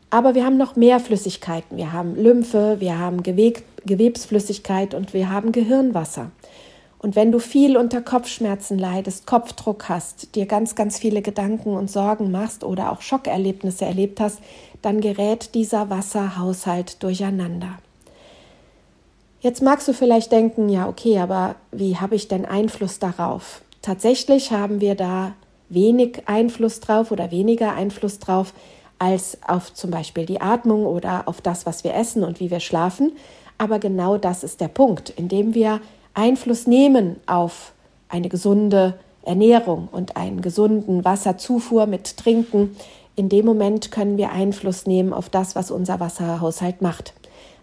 Aber 0.10 0.34
wir 0.34 0.44
haben 0.44 0.58
noch 0.58 0.76
mehr 0.76 1.00
Flüssigkeiten. 1.00 1.78
Wir 1.78 1.94
haben 1.94 2.16
Lymphe, 2.16 2.78
wir 2.80 2.98
haben 2.98 3.22
Geweb 3.24 3.62
Gewebsflüssigkeit 3.86 4.96
und 4.96 5.14
wir 5.14 5.30
haben 5.30 5.52
Gehirnwasser. 5.52 6.32
Und 6.98 7.16
wenn 7.16 7.32
du 7.32 7.38
viel 7.38 7.78
unter 7.78 8.02
Kopfschmerzen 8.02 8.80
leidest, 8.80 9.28
Kopfdruck 9.28 9.90
hast, 9.90 10.34
dir 10.34 10.48
ganz, 10.48 10.74
ganz 10.74 10.98
viele 10.98 11.22
Gedanken 11.22 11.76
und 11.76 11.92
Sorgen 11.92 12.32
machst 12.32 12.64
oder 12.64 12.92
auch 12.92 13.02
Schockerlebnisse 13.02 13.86
erlebt 13.86 14.20
hast, 14.20 14.40
dann 14.86 15.02
gerät 15.02 15.56
dieser 15.56 15.90
Wasserhaushalt 15.90 17.02
durcheinander. 17.02 17.80
Jetzt 19.42 19.62
magst 19.62 19.88
du 19.88 19.94
vielleicht 19.94 20.32
denken, 20.32 20.70
ja, 20.70 20.88
okay, 20.88 21.20
aber 21.20 21.56
wie 21.72 21.98
habe 21.98 22.16
ich 22.16 22.28
denn 22.28 22.46
Einfluss 22.46 23.00
darauf? 23.00 23.62
Tatsächlich 23.82 24.52
haben 24.52 24.82
wir 24.82 24.96
da 24.96 25.34
wenig 25.70 26.24
Einfluss 26.28 26.80
drauf 26.80 27.12
oder 27.12 27.32
weniger 27.32 27.74
Einfluss 27.74 28.20
drauf 28.20 28.54
als 28.98 29.38
auf 29.48 29.74
zum 29.74 29.92
Beispiel 29.92 30.26
die 30.26 30.42
Atmung 30.42 30.86
oder 30.86 31.28
auf 31.28 31.42
das, 31.42 31.66
was 31.66 31.84
wir 31.84 31.94
essen 31.94 32.24
und 32.24 32.40
wie 32.40 32.50
wir 32.50 32.60
schlafen. 32.60 33.12
Aber 33.58 33.80
genau 33.80 34.18
das 34.18 34.44
ist 34.44 34.62
der 34.62 34.68
Punkt, 34.68 35.10
indem 35.12 35.54
wir 35.54 35.82
Einfluss 36.14 36.68
nehmen 36.68 37.18
auf 37.26 37.74
eine 38.10 38.30
gesunde 38.30 38.98
Ernährung 39.24 39.90
und 39.92 40.18
einen 40.18 40.42
gesunden 40.42 41.04
Wasserzufuhr 41.04 41.88
mit 41.88 42.18
Trinken, 42.18 42.76
in 43.16 43.30
dem 43.30 43.46
Moment 43.46 43.92
können 43.92 44.18
wir 44.18 44.32
Einfluss 44.32 44.86
nehmen 44.86 45.14
auf 45.14 45.30
das, 45.30 45.56
was 45.56 45.72
unser 45.72 46.00
Wasserhaushalt 46.00 46.82
macht. 46.82 47.14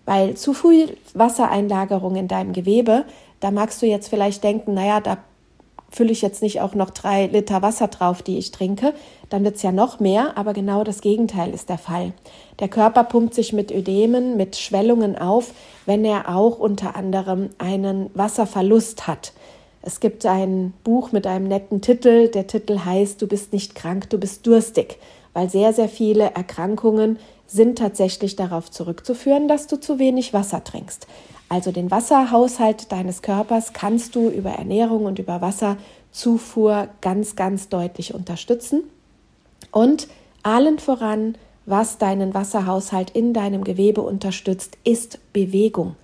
Weil 0.04 0.34
zu 0.34 0.54
viel 0.54 0.96
Wassereinlagerung 1.14 2.16
in 2.16 2.28
deinem 2.28 2.52
Gewebe, 2.52 3.04
da 3.40 3.50
magst 3.50 3.82
du 3.82 3.86
jetzt 3.86 4.08
vielleicht 4.08 4.42
denken, 4.42 4.74
naja, 4.74 5.00
da 5.00 5.18
fülle 5.90 6.10
ich 6.10 6.22
jetzt 6.22 6.42
nicht 6.42 6.60
auch 6.60 6.74
noch 6.74 6.90
drei 6.90 7.26
Liter 7.26 7.60
Wasser 7.60 7.88
drauf, 7.88 8.22
die 8.22 8.38
ich 8.38 8.50
trinke, 8.50 8.94
dann 9.28 9.44
wird 9.44 9.56
es 9.56 9.62
ja 9.62 9.72
noch 9.72 10.00
mehr, 10.00 10.38
aber 10.38 10.54
genau 10.54 10.84
das 10.84 11.02
Gegenteil 11.02 11.52
ist 11.52 11.68
der 11.68 11.78
Fall. 11.78 12.12
Der 12.60 12.68
Körper 12.68 13.04
pumpt 13.04 13.34
sich 13.34 13.52
mit 13.52 13.70
Ödemen, 13.70 14.36
mit 14.36 14.56
Schwellungen 14.56 15.16
auf, 15.16 15.52
wenn 15.84 16.04
er 16.04 16.34
auch 16.34 16.58
unter 16.58 16.96
anderem 16.96 17.50
einen 17.58 18.10
Wasserverlust 18.14 19.06
hat. 19.06 19.32
Es 19.82 20.00
gibt 20.00 20.24
ein 20.24 20.72
Buch 20.84 21.12
mit 21.12 21.26
einem 21.26 21.48
netten 21.48 21.80
Titel, 21.80 22.28
der 22.28 22.46
Titel 22.46 22.80
heißt 22.84 23.20
Du 23.20 23.26
bist 23.26 23.52
nicht 23.52 23.74
krank, 23.74 24.08
du 24.10 24.18
bist 24.18 24.46
durstig, 24.46 24.98
weil 25.34 25.50
sehr, 25.50 25.72
sehr 25.72 25.88
viele 25.88 26.34
Erkrankungen 26.34 27.18
sind 27.46 27.78
tatsächlich 27.78 28.36
darauf 28.36 28.70
zurückzuführen, 28.70 29.48
dass 29.48 29.66
du 29.66 29.78
zu 29.78 29.98
wenig 29.98 30.32
Wasser 30.32 30.64
trinkst. 30.64 31.06
Also 31.48 31.70
den 31.70 31.90
Wasserhaushalt 31.90 32.90
deines 32.92 33.20
Körpers 33.20 33.74
kannst 33.74 34.14
du 34.14 34.30
über 34.30 34.50
Ernährung 34.50 35.04
und 35.04 35.18
über 35.18 35.42
Wasserzufuhr 35.42 36.88
ganz, 37.02 37.36
ganz 37.36 37.68
deutlich 37.68 38.14
unterstützen. 38.14 38.84
Und 39.70 40.08
allen 40.42 40.78
voran, 40.78 41.36
was 41.66 41.98
deinen 41.98 42.32
Wasserhaushalt 42.32 43.10
in 43.10 43.34
deinem 43.34 43.64
Gewebe 43.64 44.00
unterstützt, 44.00 44.78
ist 44.84 45.18
Bewegung. 45.32 45.94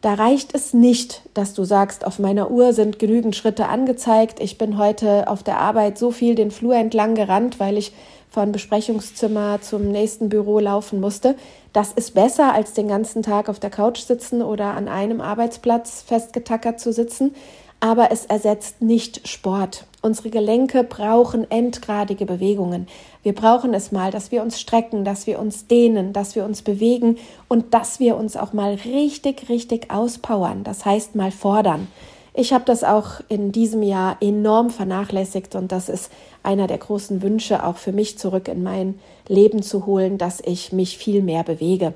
Da 0.00 0.14
reicht 0.14 0.54
es 0.54 0.74
nicht, 0.74 1.22
dass 1.34 1.54
du 1.54 1.62
sagst, 1.62 2.04
auf 2.04 2.18
meiner 2.18 2.50
Uhr 2.50 2.72
sind 2.72 2.98
genügend 2.98 3.36
Schritte 3.36 3.68
angezeigt. 3.68 4.40
Ich 4.40 4.58
bin 4.58 4.76
heute 4.76 5.28
auf 5.28 5.42
der 5.42 5.58
Arbeit 5.58 5.96
so 5.96 6.10
viel 6.10 6.34
den 6.34 6.50
Flur 6.50 6.74
entlang 6.74 7.14
gerannt, 7.14 7.60
weil 7.60 7.78
ich 7.78 7.92
von 8.32 8.50
Besprechungszimmer 8.50 9.60
zum 9.60 9.88
nächsten 9.88 10.30
Büro 10.30 10.58
laufen 10.58 11.00
musste. 11.00 11.36
Das 11.74 11.92
ist 11.92 12.14
besser, 12.14 12.54
als 12.54 12.72
den 12.72 12.88
ganzen 12.88 13.22
Tag 13.22 13.50
auf 13.50 13.60
der 13.60 13.68
Couch 13.68 14.00
sitzen 14.00 14.40
oder 14.40 14.74
an 14.74 14.88
einem 14.88 15.20
Arbeitsplatz 15.20 16.02
festgetackert 16.02 16.80
zu 16.80 16.94
sitzen. 16.94 17.34
Aber 17.78 18.10
es 18.10 18.24
ersetzt 18.24 18.80
nicht 18.80 19.28
Sport. 19.28 19.86
Unsere 20.00 20.30
Gelenke 20.30 20.82
brauchen 20.82 21.50
endgradige 21.50 22.24
Bewegungen. 22.24 22.86
Wir 23.22 23.34
brauchen 23.34 23.74
es 23.74 23.92
mal, 23.92 24.10
dass 24.10 24.30
wir 24.32 24.40
uns 24.40 24.58
strecken, 24.58 25.04
dass 25.04 25.26
wir 25.26 25.38
uns 25.38 25.66
dehnen, 25.66 26.12
dass 26.12 26.34
wir 26.34 26.44
uns 26.44 26.62
bewegen 26.62 27.18
und 27.48 27.74
dass 27.74 28.00
wir 28.00 28.16
uns 28.16 28.36
auch 28.36 28.52
mal 28.52 28.78
richtig, 28.84 29.48
richtig 29.50 29.90
auspowern. 29.90 30.64
Das 30.64 30.86
heißt 30.86 31.16
mal 31.16 31.32
fordern. 31.32 31.88
Ich 32.34 32.54
habe 32.54 32.64
das 32.64 32.82
auch 32.82 33.20
in 33.28 33.52
diesem 33.52 33.82
Jahr 33.82 34.16
enorm 34.20 34.70
vernachlässigt 34.70 35.54
und 35.54 35.70
das 35.70 35.90
ist 35.90 36.10
einer 36.42 36.66
der 36.66 36.78
großen 36.78 37.20
Wünsche 37.20 37.64
auch 37.64 37.76
für 37.76 37.92
mich 37.92 38.18
zurück 38.18 38.48
in 38.48 38.62
mein 38.62 38.98
Leben 39.28 39.62
zu 39.62 39.84
holen, 39.84 40.16
dass 40.16 40.40
ich 40.40 40.72
mich 40.72 40.96
viel 40.96 41.22
mehr 41.22 41.44
bewege. 41.44 41.92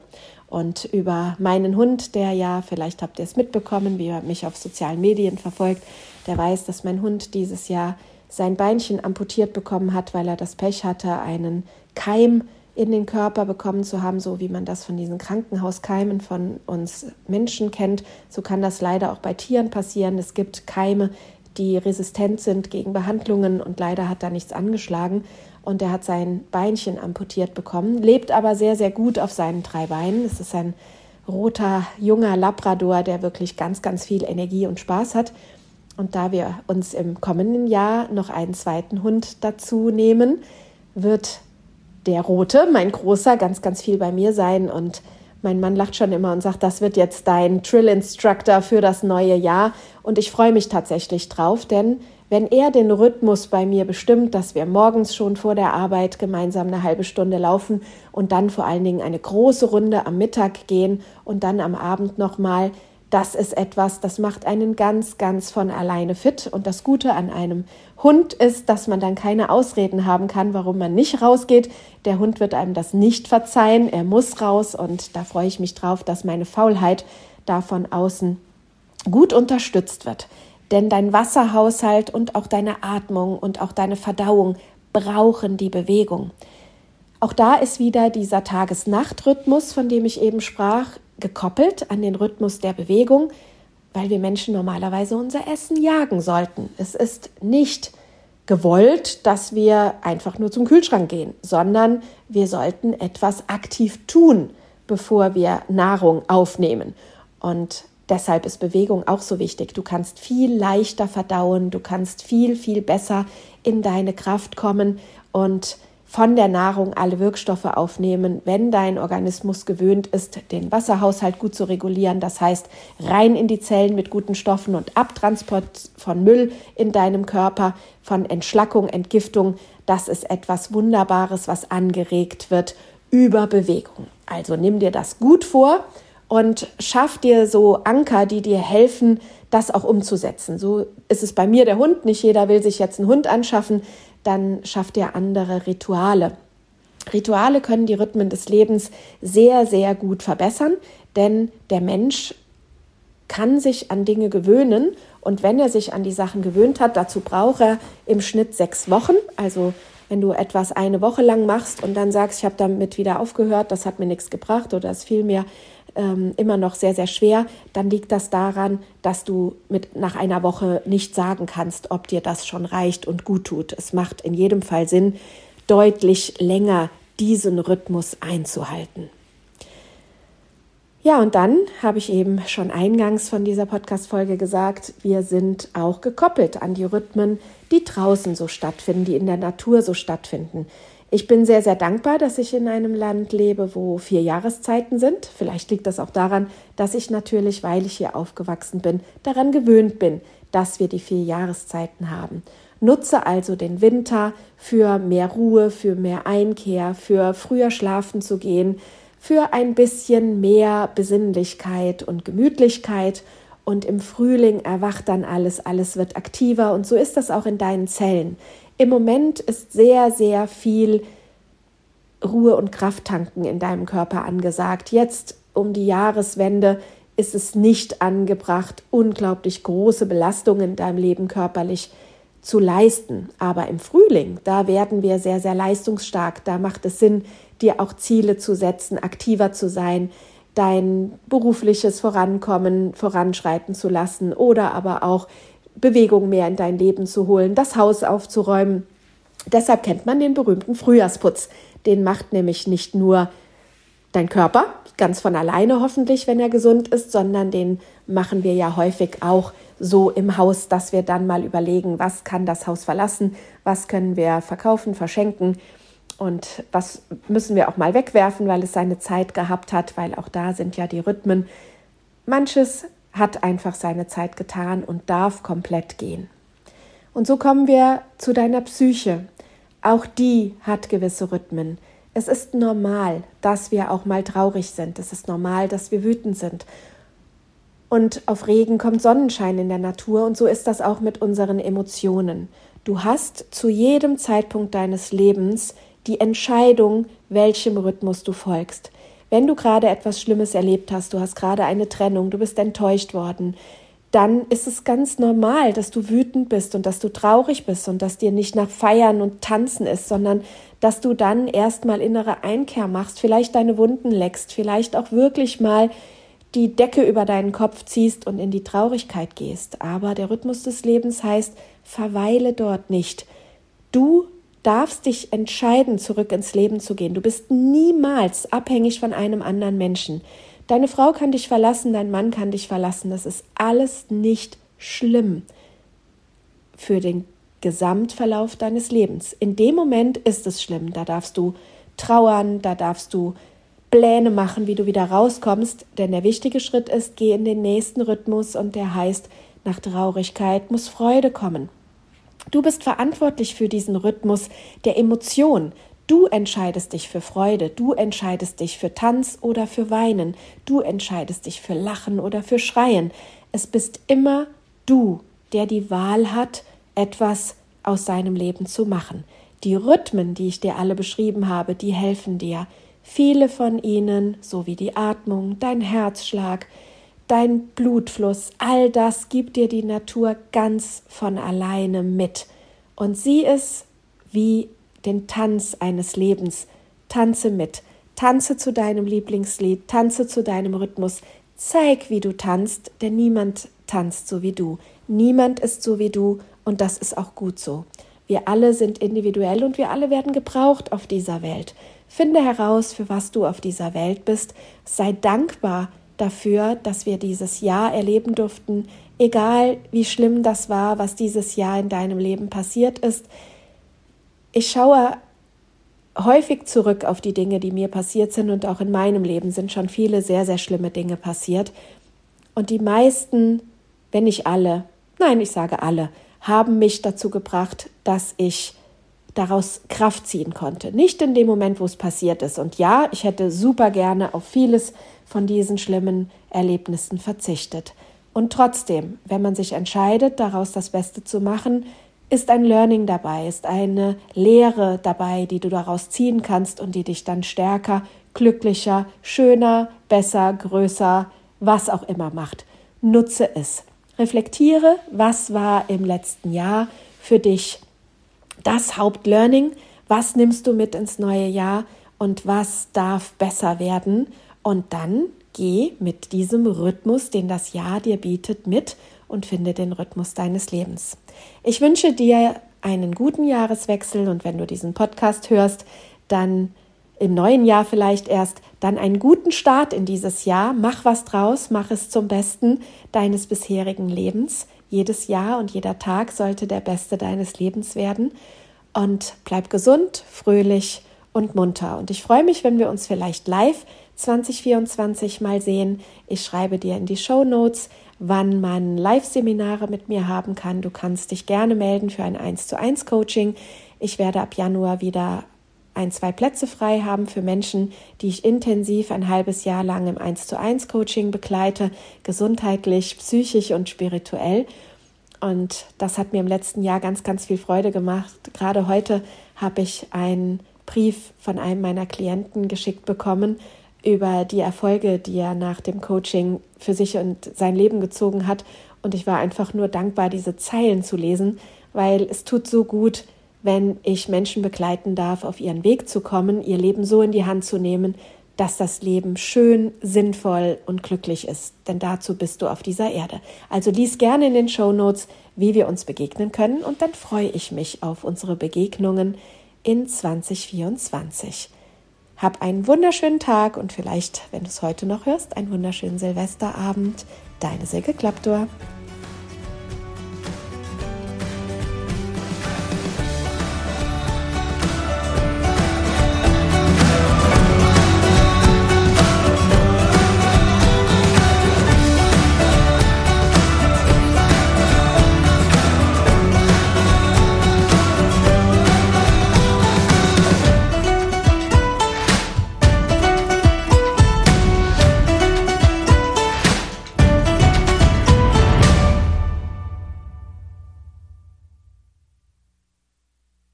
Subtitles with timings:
[0.48, 4.56] Und über meinen Hund, der ja, vielleicht habt ihr es mitbekommen, wie er mich auf
[4.56, 5.82] sozialen Medien verfolgt,
[6.26, 7.96] der weiß, dass mein Hund dieses Jahr
[8.28, 11.64] sein Beinchen amputiert bekommen hat, weil er das Pech hatte, einen
[11.94, 12.44] Keim
[12.76, 17.06] in den Körper bekommen zu haben, so wie man das von diesen Krankenhauskeimen von uns
[17.26, 18.04] Menschen kennt.
[18.28, 20.18] So kann das leider auch bei Tieren passieren.
[20.18, 21.10] Es gibt Keime,
[21.56, 25.24] die resistent sind gegen Behandlungen und leider hat da nichts angeschlagen
[25.62, 29.86] und er hat sein Beinchen amputiert bekommen, lebt aber sehr, sehr gut auf seinen drei
[29.86, 30.26] Beinen.
[30.26, 30.74] Es ist ein
[31.26, 35.32] roter, junger Labrador, der wirklich ganz, ganz viel Energie und Spaß hat.
[35.96, 40.42] Und da wir uns im kommenden Jahr noch einen zweiten Hund dazu nehmen,
[40.94, 41.40] wird
[42.06, 44.70] der rote, mein großer, ganz, ganz viel bei mir sein.
[44.70, 45.02] Und
[45.42, 49.02] mein Mann lacht schon immer und sagt, das wird jetzt dein Trill Instructor für das
[49.02, 49.72] neue Jahr.
[50.02, 54.56] Und ich freue mich tatsächlich drauf, denn wenn er den Rhythmus bei mir bestimmt, dass
[54.56, 58.82] wir morgens schon vor der Arbeit gemeinsam eine halbe Stunde laufen und dann vor allen
[58.82, 62.72] Dingen eine große Runde am Mittag gehen und dann am Abend nochmal,
[63.16, 66.48] das ist etwas, das macht einen ganz, ganz von alleine fit.
[66.52, 67.64] Und das Gute an einem
[68.02, 71.70] Hund ist, dass man dann keine Ausreden haben kann, warum man nicht rausgeht.
[72.04, 73.90] Der Hund wird einem das nicht verzeihen.
[73.90, 74.74] Er muss raus.
[74.74, 77.06] Und da freue ich mich drauf, dass meine Faulheit
[77.46, 78.36] da von außen
[79.10, 80.28] gut unterstützt wird.
[80.70, 84.56] Denn dein Wasserhaushalt und auch deine Atmung und auch deine Verdauung
[84.92, 86.32] brauchen die Bewegung.
[87.20, 92.58] Auch da ist wieder dieser Tages-Nacht-Rhythmus, von dem ich eben sprach, gekoppelt an den Rhythmus
[92.58, 93.30] der Bewegung,
[93.92, 96.68] weil wir Menschen normalerweise unser Essen jagen sollten.
[96.76, 97.92] Es ist nicht
[98.46, 104.50] gewollt, dass wir einfach nur zum Kühlschrank gehen, sondern wir sollten etwas aktiv tun,
[104.86, 106.94] bevor wir Nahrung aufnehmen.
[107.40, 109.74] Und deshalb ist Bewegung auch so wichtig.
[109.74, 113.26] Du kannst viel leichter verdauen, du kannst viel, viel besser
[113.62, 115.00] in deine Kraft kommen
[115.32, 115.76] und
[116.06, 121.64] von der Nahrung alle Wirkstoffe aufnehmen, wenn dein Organismus gewöhnt ist, den Wasserhaushalt gut zu
[121.64, 122.20] regulieren.
[122.20, 122.68] Das heißt,
[123.00, 128.24] rein in die Zellen mit guten Stoffen und Abtransport von Müll in deinem Körper, von
[128.24, 129.56] Entschlackung, Entgiftung.
[129.84, 132.76] Das ist etwas Wunderbares, was angeregt wird
[133.10, 134.06] über Bewegung.
[134.26, 135.84] Also nimm dir das gut vor
[136.28, 140.58] und schaff dir so Anker, die dir helfen, das auch umzusetzen.
[140.58, 142.04] So ist es bei mir der Hund.
[142.04, 143.82] Nicht jeder will sich jetzt einen Hund anschaffen
[144.26, 146.32] dann schafft ihr andere Rituale.
[147.12, 148.90] Rituale können die Rhythmen des Lebens
[149.22, 150.74] sehr, sehr gut verbessern,
[151.14, 152.34] denn der Mensch
[153.28, 157.20] kann sich an Dinge gewöhnen und wenn er sich an die Sachen gewöhnt hat, dazu
[157.20, 159.14] braucht er im Schnitt sechs Wochen.
[159.36, 159.74] Also
[160.08, 163.72] wenn du etwas eine Woche lang machst und dann sagst, ich habe damit wieder aufgehört,
[163.72, 165.44] das hat mir nichts gebracht oder es fiel mir
[165.96, 170.42] ähm, immer noch sehr, sehr schwer, dann liegt das daran, dass du mit nach einer
[170.42, 173.72] Woche nicht sagen kannst, ob dir das schon reicht und gut tut.
[173.72, 175.14] Es macht in jedem Fall Sinn,
[175.66, 179.10] deutlich länger diesen Rhythmus einzuhalten.
[181.06, 186.00] Ja, und dann habe ich eben schon eingangs von dieser Podcast-Folge gesagt, wir sind auch
[186.00, 187.38] gekoppelt an die Rhythmen,
[187.70, 190.66] die draußen so stattfinden, die in der Natur so stattfinden.
[191.16, 195.24] Ich bin sehr, sehr dankbar, dass ich in einem Land lebe, wo vier Jahreszeiten sind.
[195.24, 199.98] Vielleicht liegt das auch daran, dass ich natürlich, weil ich hier aufgewachsen bin, daran gewöhnt
[199.98, 200.20] bin,
[200.52, 202.42] dass wir die vier Jahreszeiten haben.
[202.80, 208.78] Nutze also den Winter für mehr Ruhe, für mehr Einkehr, für früher schlafen zu gehen,
[209.18, 213.22] für ein bisschen mehr Besinnlichkeit und Gemütlichkeit.
[213.68, 217.58] Und im Frühling erwacht dann alles, alles wird aktiver und so ist das auch in
[217.58, 218.36] deinen Zellen.
[218.78, 221.02] Im Moment ist sehr, sehr viel
[222.24, 224.92] Ruhe und Krafttanken in deinem Körper angesagt.
[224.92, 226.78] Jetzt um die Jahreswende
[227.16, 231.90] ist es nicht angebracht, unglaublich große Belastungen in deinem Leben körperlich
[232.42, 233.30] zu leisten.
[233.40, 236.44] Aber im Frühling, da werden wir sehr, sehr leistungsstark.
[236.44, 237.24] Da macht es Sinn,
[237.60, 240.12] dir auch Ziele zu setzen, aktiver zu sein,
[240.56, 245.28] dein berufliches Vorankommen voranschreiten zu lassen oder aber auch
[245.76, 248.86] Bewegung mehr in dein Leben zu holen, das Haus aufzuräumen.
[249.52, 251.50] Deshalb kennt man den berühmten Frühjahrsputz.
[251.84, 253.28] Den macht nämlich nicht nur
[254.12, 254.64] dein Körper,
[254.96, 259.52] ganz von alleine hoffentlich, wenn er gesund ist, sondern den machen wir ja häufig auch
[259.78, 264.16] so im Haus, dass wir dann mal überlegen, was kann das Haus verlassen, was können
[264.16, 265.58] wir verkaufen, verschenken
[266.18, 270.28] und was müssen wir auch mal wegwerfen, weil es seine Zeit gehabt hat, weil auch
[270.28, 271.48] da sind ja die Rhythmen.
[272.24, 276.28] Manches hat einfach seine Zeit getan und darf komplett gehen.
[277.12, 279.24] Und so kommen wir zu deiner Psyche.
[279.82, 281.78] Auch die hat gewisse Rhythmen.
[282.12, 284.98] Es ist normal, dass wir auch mal traurig sind.
[284.98, 286.66] Es ist normal, dass wir wütend sind.
[287.88, 291.60] Und auf Regen kommt Sonnenschein in der Natur und so ist das auch mit unseren
[291.60, 292.48] Emotionen.
[292.84, 295.74] Du hast zu jedem Zeitpunkt deines Lebens
[296.06, 298.90] die Entscheidung, welchem Rhythmus du folgst.
[299.30, 303.12] Wenn du gerade etwas Schlimmes erlebt hast, du hast gerade eine Trennung, du bist enttäuscht
[303.12, 303.56] worden,
[304.12, 308.00] dann ist es ganz normal, dass du wütend bist und dass du traurig bist und
[308.00, 310.42] dass dir nicht nach Feiern und Tanzen ist, sondern
[310.80, 315.90] dass du dann erstmal innere Einkehr machst, vielleicht deine Wunden leckst, vielleicht auch wirklich mal
[316.54, 319.82] die Decke über deinen Kopf ziehst und in die Traurigkeit gehst.
[319.82, 323.26] Aber der Rhythmus des Lebens heißt, verweile dort nicht.
[323.92, 324.26] Du
[324.66, 327.14] darfst dich entscheiden, zurück ins Leben zu gehen.
[327.14, 330.22] Du bist niemals abhängig von einem anderen Menschen.
[330.66, 333.10] Deine Frau kann dich verlassen, dein Mann kann dich verlassen.
[333.10, 335.42] Das ist alles nicht schlimm
[336.76, 337.24] für den
[337.60, 339.32] Gesamtverlauf deines Lebens.
[339.38, 340.92] In dem Moment ist es schlimm.
[340.92, 341.54] Da darfst du
[341.96, 343.34] trauern, da darfst du
[343.92, 345.86] Pläne machen, wie du wieder rauskommst.
[345.96, 349.28] Denn der wichtige Schritt ist, geh in den nächsten Rhythmus und der heißt,
[349.64, 351.68] nach Traurigkeit muss Freude kommen.
[352.50, 354.48] Du bist verantwortlich für diesen Rhythmus
[354.84, 355.72] der Emotion.
[356.06, 361.46] Du entscheidest dich für Freude, du entscheidest dich für Tanz oder für Weinen, du entscheidest
[361.46, 363.10] dich für Lachen oder für Schreien.
[363.50, 364.46] Es bist immer
[364.86, 365.20] du,
[365.52, 366.62] der die Wahl hat,
[366.94, 369.24] etwas aus seinem Leben zu machen.
[369.64, 372.68] Die Rhythmen, die ich dir alle beschrieben habe, die helfen dir.
[373.02, 376.66] Viele von ihnen, so wie die Atmung, dein Herzschlag,
[377.28, 382.46] dein Blutfluss, all das gibt dir die Natur ganz von alleine mit.
[382.94, 383.84] Und sieh es
[384.30, 384.68] wie
[385.04, 386.66] den Tanz eines Lebens.
[387.08, 387.82] Tanze mit,
[388.16, 391.20] tanze zu deinem Lieblingslied, tanze zu deinem Rhythmus.
[391.56, 394.78] Zeig, wie du tanzt, denn niemand tanzt so wie du.
[395.08, 397.84] Niemand ist so wie du und das ist auch gut so.
[398.26, 401.74] Wir alle sind individuell und wir alle werden gebraucht auf dieser Welt.
[402.08, 404.54] Finde heraus, für was du auf dieser Welt bist.
[404.84, 411.14] Sei dankbar dafür, dass wir dieses Jahr erleben durften, egal wie schlimm das war, was
[411.14, 413.26] dieses Jahr in deinem Leben passiert ist.
[414.52, 415.16] Ich schaue
[416.18, 419.72] häufig zurück auf die Dinge, die mir passiert sind und auch in meinem Leben sind
[419.72, 421.72] schon viele sehr, sehr schlimme Dinge passiert.
[422.54, 423.60] Und die meisten,
[424.12, 424.84] wenn nicht alle,
[425.18, 428.74] nein, ich sage alle, haben mich dazu gebracht, dass ich
[429.34, 430.92] daraus Kraft ziehen konnte.
[430.92, 432.58] Nicht in dem Moment, wo es passiert ist.
[432.58, 434.94] Und ja, ich hätte super gerne auf vieles
[435.26, 437.94] von diesen schlimmen Erlebnissen verzichtet.
[438.32, 441.86] Und trotzdem, wenn man sich entscheidet, daraus das Beste zu machen,
[442.28, 447.04] ist ein Learning dabei, ist eine Lehre dabei, die du daraus ziehen kannst und die
[447.04, 448.02] dich dann stärker,
[448.34, 452.66] glücklicher, schöner, besser, größer, was auch immer macht.
[453.00, 453.84] Nutze es.
[454.18, 456.88] Reflektiere, was war im letzten Jahr
[457.20, 457.80] für dich
[458.64, 459.72] das Hauptlearning,
[460.08, 461.84] was nimmst du mit ins neue Jahr
[462.18, 464.26] und was darf besser werden
[464.66, 468.96] und dann geh mit diesem Rhythmus, den das Jahr dir bietet, mit
[469.28, 471.18] und finde den Rhythmus deines Lebens.
[471.62, 475.84] Ich wünsche dir einen guten Jahreswechsel und wenn du diesen Podcast hörst,
[476.26, 476.74] dann
[477.20, 480.72] im neuen Jahr vielleicht erst, dann einen guten Start in dieses Jahr.
[480.72, 482.80] Mach was draus, mach es zum Besten
[483.12, 484.66] deines bisherigen Lebens.
[484.90, 488.32] Jedes Jahr und jeder Tag sollte der beste deines Lebens werden.
[488.92, 491.02] Und bleib gesund, fröhlich
[491.32, 491.98] und munter.
[491.98, 493.84] Und ich freue mich, wenn wir uns vielleicht live
[494.16, 496.00] 2024 mal sehen.
[496.26, 500.82] Ich schreibe dir in die Show Notes, wann man Live-Seminare mit mir haben kann.
[500.82, 503.54] Du kannst dich gerne melden für ein 1 zu 1 Coaching.
[504.00, 505.44] Ich werde ab Januar wieder
[505.94, 510.18] ein, zwei Plätze frei haben für Menschen, die ich intensiv ein halbes Jahr lang im
[510.18, 511.90] 1 zu 1 Coaching begleite,
[512.22, 514.66] gesundheitlich, psychisch und spirituell.
[515.40, 518.52] Und das hat mir im letzten Jahr ganz, ganz viel Freude gemacht.
[518.52, 519.22] Gerade heute
[519.54, 523.58] habe ich einen Brief von einem meiner Klienten geschickt bekommen
[524.06, 528.64] über die Erfolge, die er nach dem Coaching für sich und sein Leben gezogen hat.
[529.02, 531.58] Und ich war einfach nur dankbar, diese Zeilen zu lesen,
[531.92, 533.24] weil es tut so gut,
[533.62, 537.44] wenn ich Menschen begleiten darf, auf ihren Weg zu kommen, ihr Leben so in die
[537.44, 538.14] Hand zu nehmen,
[538.56, 541.74] dass das Leben schön, sinnvoll und glücklich ist.
[541.88, 543.40] Denn dazu bist du auf dieser Erde.
[543.68, 546.82] Also lies gerne in den Show Notes, wie wir uns begegnen können.
[546.82, 549.36] Und dann freue ich mich auf unsere Begegnungen
[549.82, 551.70] in 2024.
[552.36, 557.24] Hab einen wunderschönen Tag und vielleicht, wenn du es heute noch hörst, einen wunderschönen Silvesterabend.
[557.60, 558.68] Deine Silke Klaptor.